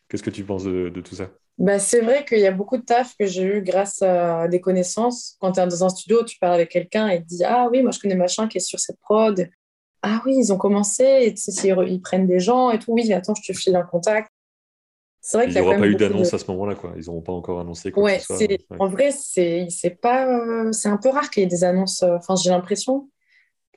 [0.09, 1.28] Qu'est-ce que tu penses de, tout ça?
[1.59, 4.59] Bah, C'est vrai qu'il y a beaucoup de taf que j'ai eu grâce à des
[4.59, 5.36] connaissances.
[5.38, 7.82] Quand tu es dans un studio, tu parles avec quelqu'un et tu dis Ah oui,
[7.82, 9.51] moi je connais machin qui est sur cette prod.
[10.01, 12.92] Ah oui, ils ont commencé, et, ils prennent des gens et tout.
[12.92, 14.30] Oui, attends, je te file un contact.
[15.29, 16.95] C'est vrai Il n'y aura pas eu d'annonce à ce moment-là, quoi.
[16.97, 18.18] Ils n'auront pas encore annoncé quoi ouais,
[18.79, 19.68] En vrai, c'est
[20.01, 22.03] pas, c'est un peu rare qu'il y ait des annonces.
[22.03, 23.11] Euh, enfin, j'ai l'impression,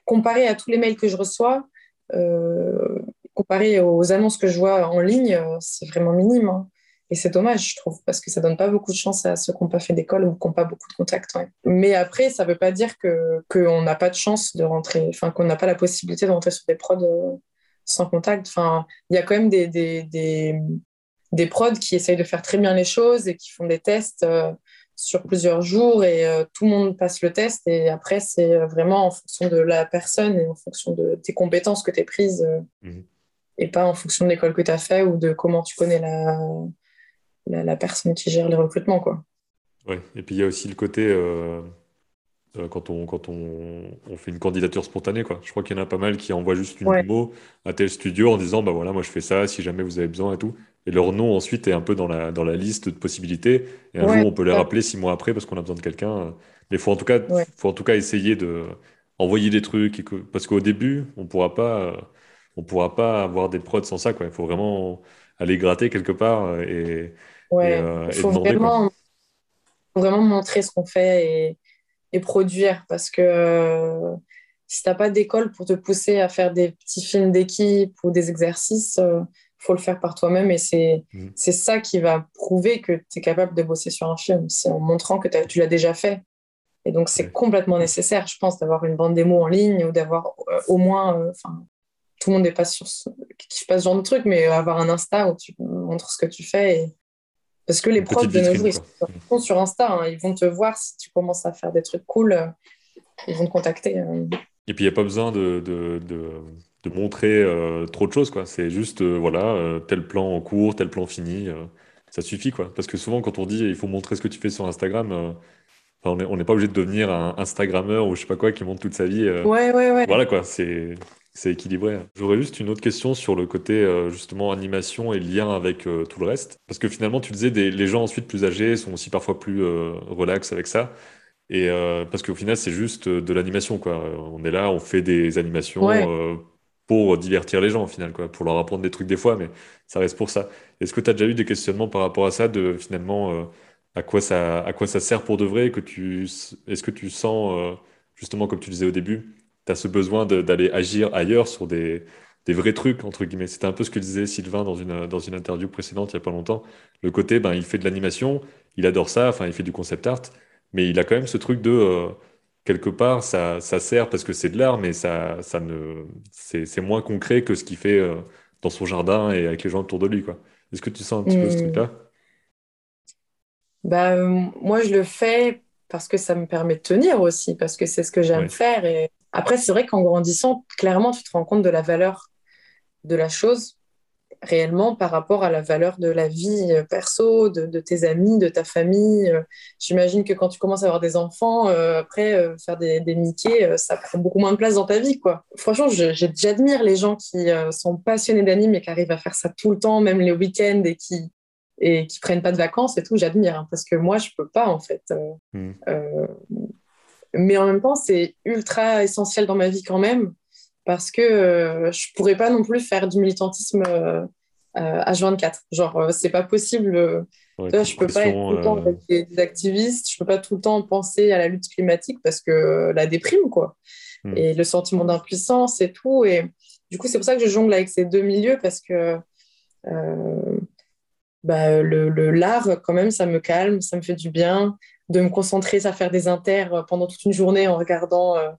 [0.06, 1.68] comparé à tous les mails que je reçois,
[2.14, 3.00] euh,
[3.34, 6.48] comparé aux annonces que je vois en ligne, euh, c'est vraiment minime.
[6.48, 6.70] Hein.
[7.10, 9.52] Et c'est dommage, je trouve, parce que ça donne pas beaucoup de chance à ceux
[9.52, 11.38] qui n'ont pas fait d'école ou qui n'ont pas beaucoup de contacts.
[11.66, 15.10] Mais après, ça ne veut pas dire que qu'on n'a pas de chance de rentrer,
[15.10, 17.42] enfin qu'on n'a pas la possibilité de rentrer sur des prods
[17.84, 18.48] sans contact.
[18.48, 20.62] Enfin, il y a quand même des, des, des,
[21.32, 24.24] des prods qui essayent de faire très bien les choses et qui font des tests
[24.24, 24.52] euh,
[24.96, 29.08] sur plusieurs jours et euh, tout le monde passe le test et après c'est vraiment
[29.08, 32.44] en fonction de la personne et en fonction de tes compétences que tu es prises
[32.44, 33.04] euh, mhm.
[33.58, 36.00] et pas en fonction de l'école que tu as fait ou de comment tu connais
[36.00, 36.38] la,
[37.48, 39.24] la, personne qui gère les recrutements quoi.
[39.88, 41.62] Ouais, et puis il y a aussi le côté euh,
[42.70, 45.24] quand, on, quand on, on, fait une candidature spontanée.
[45.24, 45.40] Quoi.
[45.44, 47.34] Je crois qu'il y en a pas mal qui envoient juste une démo
[47.66, 50.08] à tel studio en disant bah voilà, moi je fais ça si jamais vous avez
[50.08, 50.56] besoin et tout.
[50.86, 53.66] Et leur nom ensuite est un peu dans la, dans la liste de possibilités.
[53.94, 55.82] Et un jour, on peut les rappeler six mois après parce qu'on a besoin de
[55.82, 56.34] quelqu'un.
[56.70, 57.20] Mais il faut, en tout cas,
[57.56, 58.66] faut en tout cas essayer de
[59.20, 60.00] envoyer des trucs.
[60.00, 61.96] Et que, parce qu'au début, on pourra pas,
[62.58, 64.14] on pourra pas avoir des prods sans ça.
[64.14, 64.26] Quoi.
[64.26, 65.02] Il faut vraiment
[65.38, 67.14] aller gratter quelque part et,
[67.54, 68.92] euh, il faut Vraiment,
[69.96, 71.58] vraiment montrer ce qu'on fait et,
[72.14, 74.16] et, produire parce que euh,
[74.68, 78.12] si tu n'as pas d'école pour te pousser à faire des petits films d'équipe ou
[78.12, 79.22] des exercices, il euh,
[79.58, 81.30] faut le faire par toi-même et c'est mm.
[81.36, 84.50] c'est ça qui va prouver que tu es capable de bosser sur un film.
[84.50, 86.22] C'est en montrant que tu l'as déjà fait.
[86.84, 90.34] Et donc, c'est complètement nécessaire, je pense, d'avoir une bande démo en ligne ou d'avoir
[90.68, 91.64] au moins, enfin,
[92.20, 93.08] tout le monde n'est pas sur ce,
[93.50, 96.26] qui passe ce genre de truc, mais avoir un Insta où tu montres ce que
[96.26, 96.96] tu fais et,
[97.72, 98.74] parce que les profs de nos jours, ils
[99.30, 99.94] sont sur Insta.
[99.94, 100.08] Hein.
[100.10, 102.34] Ils vont te voir si tu commences à faire des trucs cool.
[102.34, 102.48] Euh,
[103.30, 103.98] ils vont te contacter.
[103.98, 104.26] Euh.
[104.68, 108.30] Et puis, il n'y a pas besoin de, de, de, montrer euh, trop de choses.
[108.44, 111.48] C'est juste, voilà, tel plan en cours, tel plan fini.
[112.10, 112.52] ça suffit.
[112.52, 112.74] Quoi.
[112.76, 115.38] Parce que souvent, quand on dit il faut montrer ce que tu fais sur Instagram,
[116.04, 118.82] on n'est pas obligé de devenir un Instagrammeur ou je sais pas quoi qui montre
[118.82, 119.30] toute sa vie.
[119.30, 120.06] ouais, ouais, ouais.
[120.08, 120.44] Voilà, quoi.
[120.44, 120.96] C'est
[121.34, 122.00] c'est équilibré.
[122.16, 126.06] J'aurais juste une autre question sur le côté euh, justement animation et lien avec euh,
[126.06, 126.60] tout le reste.
[126.68, 129.94] Parce que finalement, tu disais, les gens ensuite plus âgés sont aussi parfois plus euh,
[130.08, 130.94] relax avec ça.
[131.50, 131.68] Et
[132.10, 133.98] parce qu'au final, c'est juste de l'animation, quoi.
[134.32, 135.82] On est là, on fait des animations
[136.88, 138.32] pour divertir les gens, au final, quoi.
[138.32, 139.50] Pour leur apprendre des trucs des fois, mais
[139.86, 140.50] ça reste pour ça.
[140.80, 143.52] Est-ce que tu as déjà eu des questionnements par rapport à ça, de finalement,
[143.96, 146.24] à quoi ça, à quoi ça sert pour de vrai que tu,
[146.68, 147.78] Est-ce que tu sens,
[148.16, 152.06] justement, comme tu disais au début, tu as ce besoin d'aller agir ailleurs sur des,
[152.46, 153.48] des, vrais trucs, entre guillemets.
[153.48, 156.22] C'était un peu ce que disait Sylvain dans une, dans une interview précédente il n'y
[156.22, 156.64] a pas longtemps.
[157.04, 158.42] Le côté, ben, il fait de l'animation,
[158.78, 160.22] il adore ça, enfin, il fait du concept art,
[160.74, 162.10] mais il a quand même ce truc de, euh,
[162.66, 166.82] quelque part, ça, ça sert parce que c'est de l'art, mais ça, ça ne, c'est
[166.82, 168.16] moins concret que ce qu'il fait euh,
[168.62, 170.24] dans son jardin et avec les gens autour de lui.
[170.72, 171.62] Est-ce que tu sens un petit peu ce hmm.
[171.64, 171.92] truc-là?
[173.84, 177.76] Bah, euh, Moi, je le fais parce que ça me permet de tenir aussi, parce
[177.76, 181.32] que c'est ce que j'aime faire et après, c'est vrai qu'en grandissant, clairement, tu te
[181.32, 182.30] rends compte de la valeur
[183.04, 183.78] de la chose
[184.44, 188.48] réellement par rapport à la valeur de la vie euh, perso, de, tes amis, de
[188.48, 189.30] ta famille.
[189.30, 189.42] Euh,
[189.80, 193.78] j'imagine que quand tu commences à avoir des enfants, euh, après, faire des, des Mickey,
[193.78, 195.20] ça prend beaucoup moins de place dans ta vie.
[195.20, 195.46] quoi.
[195.58, 199.72] Franchement, j'admire les gens qui sont passionnés d'anime et qui arrivent à faire ça tout
[199.72, 201.32] le temps, même les week-ends, et qui
[201.84, 203.58] et qui prennent pas de vacances et tout, j'admire.
[203.58, 205.02] Hein, parce que moi, je peux pas, en fait.
[205.54, 205.72] Hmm.
[207.34, 210.34] Mais en même temps, c'est ultra essentiel dans ma vie quand même,
[210.86, 214.26] parce que euh, je pourrais pas non plus faire du militantisme euh,
[214.76, 215.62] H24.
[215.72, 217.26] Genre, euh, c'est pas possible.
[217.58, 220.56] Ouais, je peux pas être tout le temps avec des, activistes, je peux pas tout
[220.56, 223.78] le temps penser à la lutte climatique parce que la déprime, quoi.
[224.24, 224.36] Hmm.
[224.36, 226.26] Et le sentiment d'impuissance et tout.
[226.26, 226.52] Et
[226.90, 229.18] du coup, c'est pour ça que je jongle avec ces deux milieux parce que
[231.44, 234.78] bah, le l'art, quand même, ça me calme, ça me fait du bien
[235.12, 238.50] de me concentrer à faire des inters euh, pendant toute une journée en regardant, euh,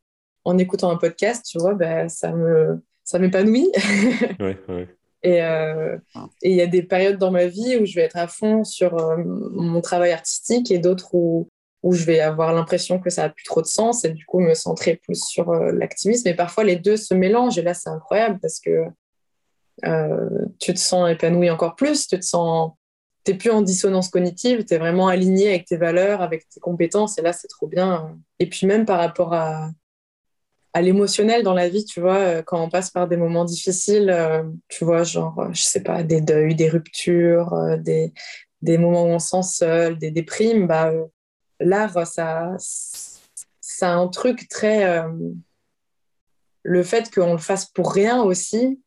[0.45, 3.73] en écoutant un podcast, tu vois, bah, ça me ça m'épanouit.
[5.25, 5.97] Euh,
[6.43, 8.65] et il y a des périodes dans ma vie où je vais être à fond
[8.65, 11.49] sur mon travail artistique et d'autres où,
[11.85, 14.41] où je vais avoir l'impression que ça a plus trop de sens et du coup
[14.41, 16.27] me centrer plus sur l'activisme.
[16.27, 18.87] Et parfois les deux se mélangent et là c'est incroyable parce que
[20.59, 22.73] tu te sens épanoui encore plus, tu te sens
[23.25, 27.19] t'es plus en dissonance cognitive, tu es vraiment aligné avec tes valeurs, avec tes compétences,
[27.19, 28.19] et là, c'est trop bien.
[28.39, 29.71] Et puis même par rapport à,
[30.81, 34.43] l'émotionnel dans la vie, tu vois, euh, quand on passe par des moments difficiles, euh,
[34.69, 38.13] tu vois, genre, euh, je sais pas, des deuils, des ruptures, des,
[38.63, 40.91] des moments où on se sent seul, des déprimes, bah,
[41.61, 45.05] l'art, ça, ça a un truc très...
[46.63, 48.81] le fait qu'on le fasse pour rien aussi,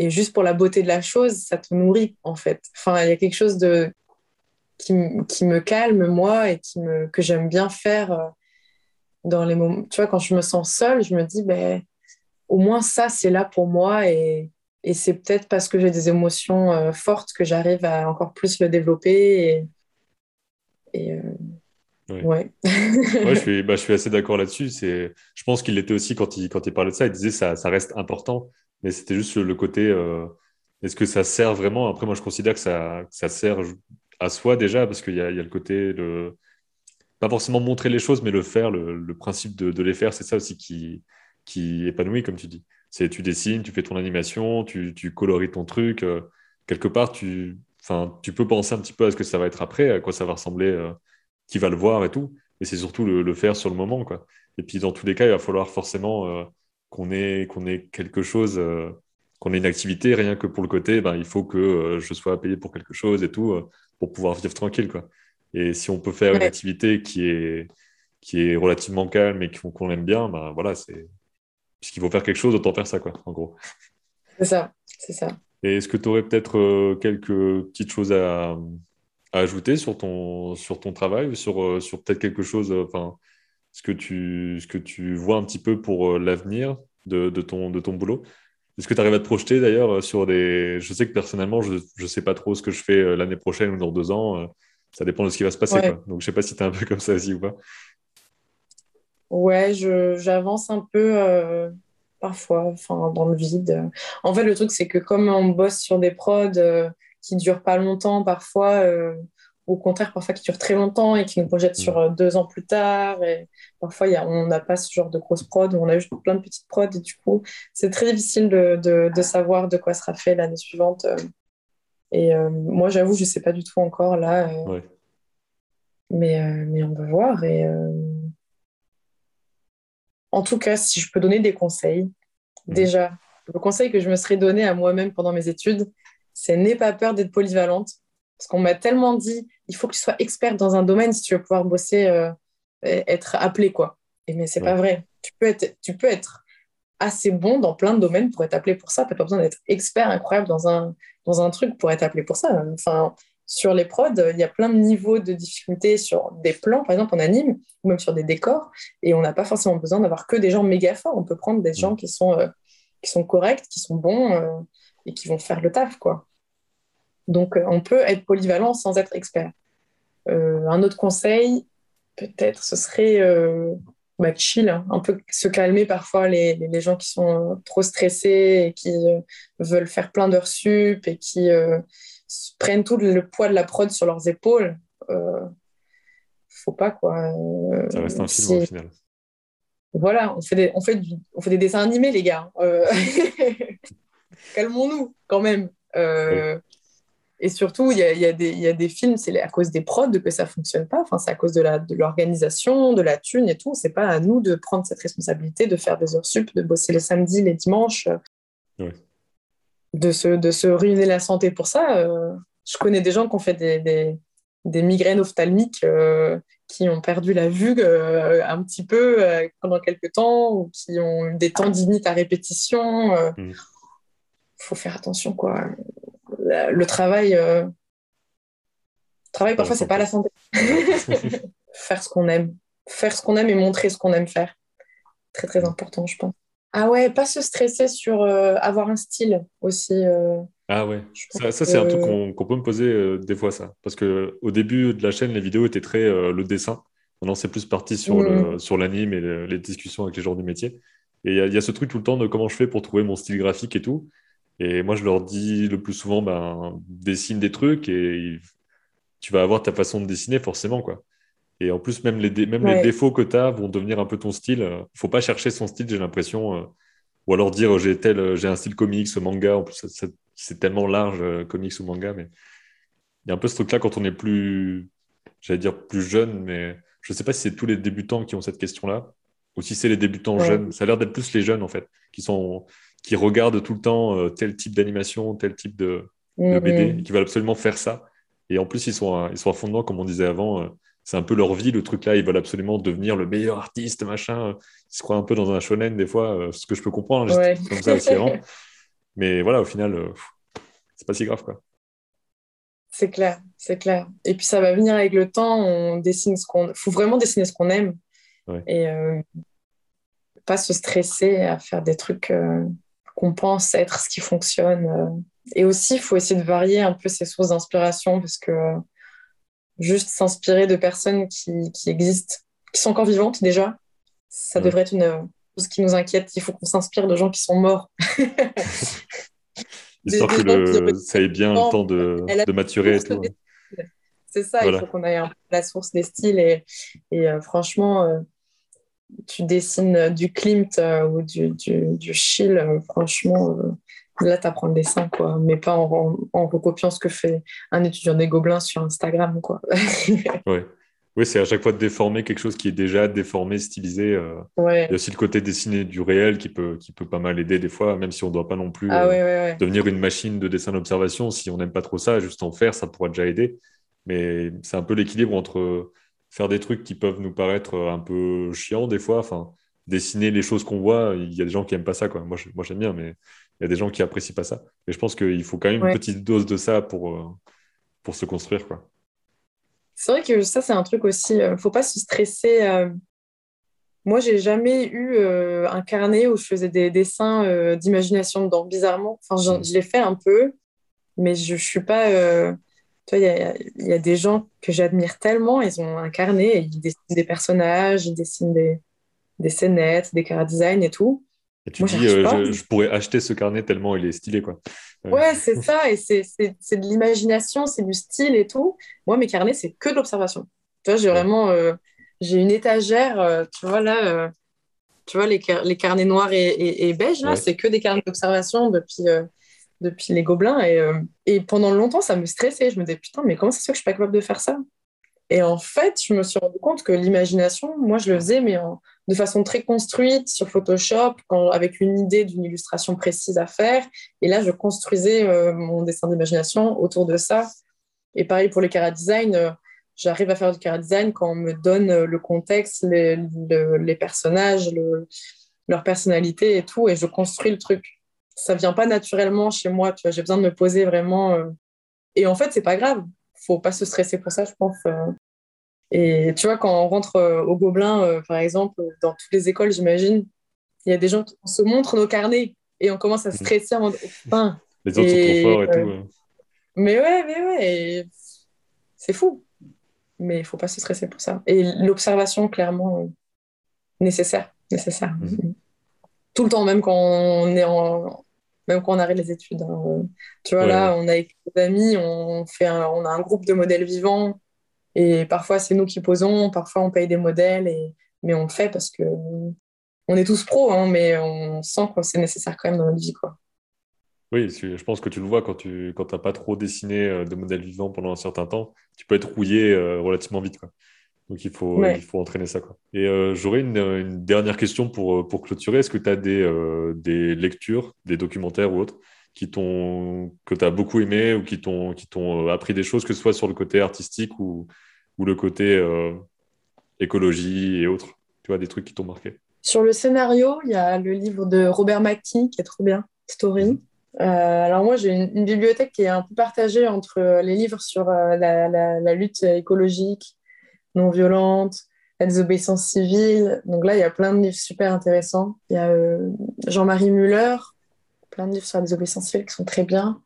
[0.00, 2.62] et juste pour la beauté de la chose, ça te nourrit en fait.
[2.74, 3.92] Enfin, il y a quelque chose de
[4.78, 4.94] qui,
[5.28, 8.28] qui me calme moi et qui me que j'aime bien faire euh,
[9.24, 9.82] dans les moments.
[9.84, 11.82] Tu vois, quand je me sens seule, je me dis ben
[12.48, 14.50] au moins ça c'est là pour moi et,
[14.84, 18.58] et c'est peut-être parce que j'ai des émotions euh, fortes que j'arrive à encore plus
[18.58, 19.68] le développer
[20.94, 21.20] et, et euh,
[22.08, 22.24] Ouais.
[22.24, 22.52] ouais.
[22.64, 24.68] je, suis, bah, je suis assez d'accord là-dessus.
[24.70, 27.06] Je pense qu'il l'était aussi quand il, quand il parlait de ça.
[27.06, 28.50] Il disait ça, ça reste important
[28.82, 30.26] mais c'était juste le côté euh,
[30.82, 31.88] est-ce que ça sert vraiment?
[31.88, 33.58] Après, moi, je considère que ça, ça sert
[34.18, 36.36] à soi déjà, parce qu'il y, y a, le côté, le...
[37.18, 40.14] pas forcément montrer les choses, mais le faire, le, le principe de, de, les faire,
[40.14, 41.04] c'est ça aussi qui,
[41.44, 42.64] qui épanouit, comme tu dis.
[42.90, 46.02] C'est tu dessines, tu fais ton animation, tu, tu coloris ton truc.
[46.02, 46.22] Euh,
[46.66, 47.58] quelque part, tu,
[48.22, 50.12] tu peux penser un petit peu à ce que ça va être après, à quoi
[50.12, 50.92] ça va ressembler, euh,
[51.48, 52.34] qui va le voir et tout.
[52.60, 54.04] et c'est surtout le, faire sur le moment.
[54.04, 54.26] Quoi.
[54.58, 56.50] Et puis, dans tous les cas, il va falloir forcément
[56.90, 58.90] qu'on ait, qu'on ait quelque chose, euh,
[59.38, 62.12] qu'on ait une activité, rien que pour le côté, ben, il faut que euh, je
[62.12, 63.58] sois payé pour quelque chose et tout,
[63.98, 64.88] pour pouvoir vivre tranquille.
[64.88, 65.08] Quoi.
[65.54, 67.68] Et si on peut faire une activité qui est,
[68.20, 71.08] qui est relativement calme et qu'on aime bien, ben, voilà, c'est...
[71.80, 73.56] puisqu'il faut faire quelque chose, autant faire ça, quoi, en gros.
[74.38, 75.28] C'est ça, c'est ça.
[75.62, 78.56] Et est-ce que tu aurais peut-être quelques petites choses à,
[79.32, 82.84] à ajouter sur ton, sur ton travail ou sur, euh, sur peut-être quelque chose, euh,
[82.84, 83.16] enfin,
[83.72, 87.42] ce que tu, ce que tu vois un petit peu pour euh, l'avenir de, de,
[87.42, 88.22] ton, de ton boulot
[88.78, 90.80] Est-ce que tu arrives à te projeter d'ailleurs sur des...
[90.80, 93.70] Je sais que personnellement, je ne sais pas trop ce que je fais l'année prochaine
[93.70, 94.52] ou dans deux ans.
[94.92, 95.80] Ça dépend de ce qui va se passer.
[95.80, 96.02] Quoi.
[96.06, 97.54] Donc, je sais pas si tu es un peu comme ça aussi ou pas.
[99.30, 101.70] Ouais, j'avance un peu
[102.20, 103.90] parfois, enfin, dans le vide.
[104.24, 106.50] En fait, le truc, c'est que comme on bosse sur des prods
[107.22, 109.14] qui durent pas longtemps parfois, euh,
[109.66, 112.46] au contraire parfois qui durent très longtemps et qui nous projettent sur euh, deux ans
[112.46, 113.22] plus tard.
[113.22, 113.48] Et
[113.78, 116.34] parfois y a, on n'a pas ce genre de grosse prod, on a juste plein
[116.34, 117.42] de petites prods et du coup
[117.72, 121.06] c'est très difficile de, de, savoir de quoi sera fait l'année suivante.
[122.12, 124.50] Et euh, moi j'avoue je sais pas du tout encore là.
[126.12, 127.44] Mais, mais on va voir.
[127.44, 127.64] Et,
[130.32, 132.10] En tout cas, si je peux donner des conseils,
[132.66, 132.74] mmh.
[132.74, 133.12] déjà,
[133.52, 135.90] le conseil que je me serais donné à moi-même pendant mes études,
[136.34, 137.90] c'est n'aie pas peur d'être polyvalente.
[138.40, 141.20] Parce qu'on m'a tellement dit, il faut que tu sois experte dans un domaine si
[141.20, 142.32] tu veux pouvoir bosser, euh,
[142.82, 143.98] être appelé, quoi.
[144.26, 145.06] Et mais c'est pas vrai.
[145.20, 146.42] Tu peux, être, tu peux être
[147.00, 149.04] assez bon dans plein de domaines pour être appelé pour ça.
[149.04, 150.94] Tu n'as pas besoin d'être expert incroyable dans un,
[151.26, 152.64] dans un truc pour être appelé pour ça.
[152.72, 153.14] Enfin,
[153.44, 156.94] sur les prods, il y a plein de niveaux de difficulté sur des plans, par
[156.94, 158.70] exemple en anime, ou même sur des décors,
[159.02, 161.18] et on n'a pas forcément besoin d'avoir que des gens méga forts.
[161.18, 162.48] On peut prendre des gens qui sont, euh,
[163.02, 164.60] qui sont corrects, qui sont bons euh,
[165.04, 166.26] et qui vont faire le taf, quoi.
[167.28, 169.52] Donc, euh, on peut être polyvalent sans être expert.
[170.28, 171.66] Euh, un autre conseil,
[172.16, 173.74] peut-être, ce serait euh,
[174.18, 174.84] bah, chill, hein.
[174.90, 178.92] un peu se calmer parfois les, les, gens qui sont trop stressés et qui
[179.58, 181.48] veulent faire plein d'heures sup et qui
[182.58, 184.78] prennent tout le poids de la prod sur leurs épaules.
[186.48, 187.32] faut pas, quoi.
[187.90, 188.90] Ça reste un film au final.
[189.92, 191.00] Voilà, on fait, des, on, fait
[191.34, 192.52] on fait des dessins animés, les gars.
[194.54, 195.70] Calmons-nous, quand même.
[197.42, 199.80] Et surtout, il y a, y, a y a, des films, c'est à cause des
[199.80, 201.00] prods que ça fonctionne pas.
[201.00, 201.62] Enfin, c'est à cause de
[201.94, 203.72] l'organisation, de, de, la thune et tout.
[203.74, 206.92] C'est pas à nous de prendre cette responsabilité, de faire des heures sup, de bosser
[206.92, 208.08] les samedis, les dimanches,
[209.94, 211.96] de, se, de se ruiner la santé pour ça.
[211.96, 212.34] Euh,
[212.66, 214.18] je connais des gens qui ont fait des, des,
[214.66, 216.38] des migraines ophtalmiques, euh,
[216.68, 219.24] qui ont perdu la vue euh, un petit peu
[219.62, 223.16] pendant quelques temps, ou qui ont eu des tendinites à répétition.
[223.38, 223.54] Il mmh.
[224.58, 225.70] faut faire attention, quoi
[226.50, 227.66] le travail, euh,
[229.32, 230.30] travail parfois, c'est pas la santé.
[231.72, 232.54] faire ce qu'on aime.
[232.88, 234.54] Faire ce qu'on aime et montrer ce qu'on aime faire.
[235.32, 236.34] Très, très important, je pense.
[236.72, 240.04] Ah ouais, pas se stresser sur euh, avoir un style aussi.
[240.04, 240.40] Euh.
[240.68, 243.74] ah ouais, ça, c'est un truc qu'on peut me poser des fois, ça.
[243.82, 246.82] Parce qu'au début de la chaîne, les vidéos étaient très le dessin.
[247.20, 248.76] Maintenant, c'est plus parti sur mm.
[248.78, 250.80] l'anime et les discussions avec les gens du métier.
[251.24, 253.02] Et il y, a ce truc tout le temps de comment je fais pour trouver
[253.02, 254.08] mon style graphique et tout.
[254.60, 258.38] Et moi, je leur dis le plus souvent, ben, dessine des trucs et
[259.20, 260.82] tu vas avoir ta façon de dessiner forcément.
[260.82, 261.02] quoi.
[261.60, 264.18] Et en plus, même les, même les défauts que tu as vont devenir un peu
[264.18, 264.58] ton style.
[264.58, 266.56] Il ne faut pas chercher son style, j'ai l'impression.
[266.56, 266.62] Euh,
[267.26, 269.56] ou alors dire j'ai tel, j'ai un style comics, manga.
[269.56, 269.86] En plus,
[270.34, 272.12] c'est tellement large, euh, comics ou manga.
[272.12, 272.28] Mais
[273.24, 274.90] il y a un peu ce truc-là quand on est plus,
[275.40, 278.34] j'allais dire plus jeune, mais je ne sais pas si c'est tous les débutants qui
[278.34, 279.12] ont cette question-là
[279.56, 280.72] ou si c'est les débutants jeunes.
[280.72, 282.66] Ça a l'air d'être plus les jeunes, en fait, qui sont
[283.02, 287.12] qui regardent tout le temps euh, tel type d'animation, tel type de, BD, et qui
[287.12, 288.04] veulent absolument faire ça.
[288.48, 290.62] Et en plus, ils sont à, ils sont à fondement, comme on disait avant.
[290.62, 290.68] Euh,
[291.04, 292.16] c'est un peu leur vie, le truc là.
[292.16, 294.56] Ils veulent absolument devenir le meilleur artiste, machin.
[294.90, 296.90] Ils se croient un peu dans un shonen, des fois, euh, ce que je peux
[296.90, 297.36] comprendre.
[297.38, 298.32] Hein, comme ça aussi avant.
[299.16, 300.12] Mais voilà, au final,
[300.96, 301.60] c'est pas si grave, quoi.
[302.92, 304.08] C'est clair, c'est clair.
[304.24, 305.64] Et puis ça va venir avec le temps.
[305.64, 306.72] On dessine ce qu'on.
[306.74, 307.96] Faut vraiment dessiner ce qu'on aime.
[308.66, 308.86] Et
[310.44, 312.32] pas se stresser à faire des trucs
[313.20, 314.86] qu'on pense être ce qui fonctionne.
[314.86, 315.10] Euh.
[315.54, 318.78] Et aussi, il faut essayer de varier un peu ses sources d'inspiration parce que euh,
[319.78, 322.36] juste s'inspirer de personnes qui, qui, existent,
[322.72, 323.76] qui sont encore vivantes déjà,
[324.30, 326.34] ça devrait être une chose qui nous inquiète.
[326.34, 327.90] Il faut qu'on s'inspire de gens qui sont morts.
[330.06, 333.20] Histoire que ça ait bien le temps de, de maturer tout.
[334.26, 336.38] C'est ça, il faut qu'on ait la source des styles.
[336.38, 336.64] Et,
[337.10, 338.24] et euh, franchement,
[339.26, 344.46] tu dessines du Klimt euh, ou du, du, du Schill, euh, franchement, euh, là, tu
[344.46, 348.28] apprends le dessin, quoi, mais pas en, en, recopiant ce que fait un étudiant des
[348.28, 349.40] Gobelins sur Instagram.
[349.40, 349.60] Quoi.
[350.46, 350.60] oui.
[351.16, 354.14] Oui, c'est à chaque fois de déformer quelque chose qui est déjà déformé, stylisé.
[354.14, 354.36] Euh.
[354.58, 357.38] Il y a aussi le côté dessiné du réel qui peut, qui peut pas mal
[357.40, 359.98] aider des fois, même si on ne doit pas non plus ah euh, devenir une
[359.98, 361.30] machine de dessin d'observation.
[361.30, 363.58] Si on n'aime pas trop ça, juste en faire, ça pourra déjà aider.
[364.06, 365.92] Mais c'est un peu l'équilibre entre
[366.30, 369.18] faire des trucs qui peuvent nous paraître un peu chiants des fois.
[369.18, 369.52] Enfin,
[369.86, 372.08] dessiner les choses qu'on voit, il y a des gens qui n'aiment pas ça.
[372.08, 372.22] Quoi.
[372.22, 373.14] Moi, moi j'aime bien, mais
[373.60, 374.62] il y a des gens qui apprécient pas ça.
[374.86, 377.26] Mais je pense qu'il faut quand même une petite dose de ça pour, euh,
[378.02, 378.66] pour se construire.
[378.66, 378.88] Quoi.
[380.02, 381.34] C'est vrai que ça, c'est un truc aussi.
[381.34, 382.62] ne euh, faut pas se stresser.
[382.62, 382.88] Euh.
[384.06, 389.20] Moi, j'ai jamais eu euh, un carnet où je faisais des dessins d'imagination dedans, bizarrement.
[389.28, 389.62] Enfin, mm.
[389.62, 390.54] je, l'ai fait un peu,
[391.18, 392.54] mais je, je suis pas.
[393.10, 396.58] Tu vois, il y, y a, des gens que j'admire tellement, ils ont un carnet
[396.58, 398.80] et ils dessinent des personnages, ils dessinent des,
[399.40, 401.24] des scénettes, des cara design et tout.
[401.66, 404.60] Et tu dis, euh, je, pourrais acheter ce carnet tellement il est stylé, quoi.
[405.02, 406.20] Ouais, c'est ça, et c'est
[406.76, 408.76] de l'imagination, c'est du style et tout.
[409.08, 410.46] Moi, mes carnets, c'est que de l'observation.
[410.84, 411.72] Tu vois, j'ai vraiment, euh,
[412.20, 414.30] j'ai une étagère, euh, tu vois, là,
[415.06, 418.70] tu vois, les, les, carnets noirs et, et, beige, là, c'est que des carnets d'observation
[418.70, 419.02] depuis,
[419.80, 420.60] depuis les gobelins.
[420.60, 420.80] Et,
[421.26, 422.70] et pendant longtemps, ça me stressait.
[422.70, 424.40] Je me disais, putain, mais comment ça se que je suis pas capable de faire
[424.40, 424.58] ça?
[425.32, 428.58] Et en fait, je me suis rendu compte que l'imagination, moi, je le faisais, mais
[429.06, 431.14] de façon très construite sur Photoshop,
[431.52, 433.86] avec une idée d'une illustration précise à faire.
[434.22, 437.48] Et là, je construisais euh, mon dessin d'imagination autour de ça.
[438.16, 439.50] Et pareil pour les cara design, euh,
[439.94, 443.16] j'arrive à faire du cara design quand on me donne euh, le contexte, les,
[443.78, 444.68] les personnages,
[445.68, 447.99] leur personnalité et tout, et je construis le truc.
[448.34, 451.36] Ça vient pas naturellement chez moi, tu vois, j'ai besoin de me poser vraiment.
[452.16, 453.04] Et en fait, c'est pas grave
[453.40, 454.76] faut pas se stresser pour ça, je pense.
[454.86, 455.12] Euh.
[455.90, 459.48] Et tu vois, quand on rentre euh, au Gobelin, euh, par exemple, dans toutes les
[459.48, 460.26] écoles, j'imagine,
[460.86, 463.74] il y a des gens qui se montrent nos carnets et on commence à stresser
[463.74, 466.10] en mode enfin, Les autres sont trop forts et tout.
[466.76, 468.08] Mais ouais, mais ouais,
[468.96, 469.44] c'est fou.
[470.18, 471.42] Mais il faut pas se stresser pour ça.
[471.46, 473.10] Et l'observation, clairement,
[473.98, 474.54] nécessaire.
[474.70, 475.16] nécessaire.
[475.20, 475.54] Mhm.
[476.34, 478.24] Tout le temps, même quand on est en,
[478.68, 479.62] même quand on arrête les études.
[479.62, 480.02] Hein.
[480.44, 483.52] Tu vois, là, on a avec des amis, on, fait on a un groupe de
[483.52, 484.40] modèles vivants.
[484.94, 487.68] Et parfois, c'est nous qui posons, parfois, on paye des modèles.
[487.68, 489.02] Et, mais on le fait parce que
[490.08, 492.98] on est tous pros, hein, mais on sent que c'est nécessaire quand même dans notre
[492.98, 493.12] vie.
[493.12, 493.38] Quoi.
[494.32, 497.34] Oui, je pense que tu le vois quand tu n'as pas trop dessiné euh, de
[497.34, 500.58] modèles vivants pendant un certain temps, tu peux être rouillé euh, relativement vite.
[500.58, 500.70] Quoi.
[501.30, 502.60] Donc il faut, il faut entraîner ça.
[502.60, 502.76] Quoi.
[502.92, 505.78] Et euh, j'aurais une, dernière question pour, euh, pour clôturer.
[505.78, 508.98] Est-ce que tu as des, euh, des lectures, des documentaires ou autres
[509.32, 513.32] qui que tu as beaucoup aimé ou qui t'ont appris des choses, que ce soit
[513.32, 514.66] sur le côté artistique ou,
[515.18, 515.80] ou le côté
[516.98, 518.18] écologie et autres?
[518.42, 521.46] Tu vois, des trucs qui t'ont marqué Sur le scénario, il y a le livre
[521.46, 523.66] de Robert McKee qui est trop bien, Story.
[523.66, 523.78] Mhm.
[524.18, 528.68] alors moi, j'ai une, bibliothèque qui est un peu partagée entre les livres sur la,
[528.68, 530.36] la, lutte écologique,
[530.94, 531.76] non violente,
[532.20, 533.62] la désobéissance civile.
[533.64, 535.56] Donc là, il y a plein de livres super intéressants.
[535.70, 536.30] Il y a euh,
[536.66, 537.56] Jean-Marie Muller,
[538.30, 540.22] plein de livres sur la désobéissance civile qui sont très bien.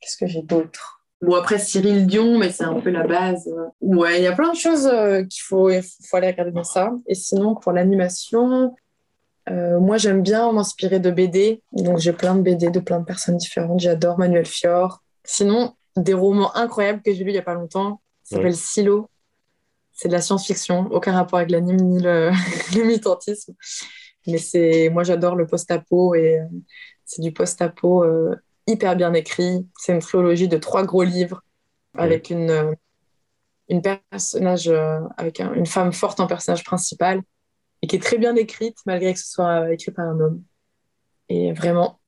[0.00, 1.00] Qu'est-ce que j'ai d'autre?
[1.20, 3.48] Bon, après Cyril Dion, mais c'est un peu la base.
[3.80, 6.92] Ouais, il y a plein de choses euh, qu'il faut, faut aller regarder dans ça.
[7.06, 8.74] Et sinon, pour l'animation,
[9.48, 11.62] euh, moi, j'aime bien m'inspirer de BD.
[11.72, 13.80] Donc, j'ai plein de BD de plein de personnes différentes.
[13.80, 15.02] J'adore Manuel Fior.
[15.24, 18.00] Sinon, des romans incroyables que j'ai lus il n'y a pas longtemps.
[18.24, 19.08] Ça s'appelle Silo
[20.02, 22.32] c'est de la science-fiction, aucun rapport avec l'anime ni le,
[22.74, 23.54] militantisme.
[24.26, 26.44] Mais c'est, moi, j'adore le post-apo et euh,
[27.04, 28.34] c'est du post-apo euh,
[28.66, 29.64] hyper bien écrit.
[29.78, 31.44] C'est une trilogie de trois gros livres
[31.96, 32.74] avec une, euh,
[33.68, 34.68] une personnage,
[35.16, 37.22] avec une femme forte en personnage principal
[37.82, 40.42] et qui est très bien écrite malgré que ce soit écrit par un homme.
[41.28, 42.00] Et vraiment,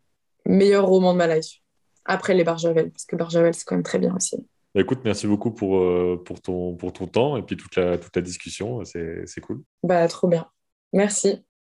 [0.47, 1.61] meilleur roman de ma life.
[2.07, 4.45] Après les Barjavel, parce que Barjavel, c'est quand même très bien aussi.
[4.74, 7.96] Bah, écoute, merci beaucoup pour, euh, pour, ton, pour ton temps et puis toute la,
[7.96, 8.84] toute la discussion.
[8.84, 9.62] C'est cool.
[9.82, 10.46] Bah, trop bien.
[10.92, 11.44] Merci.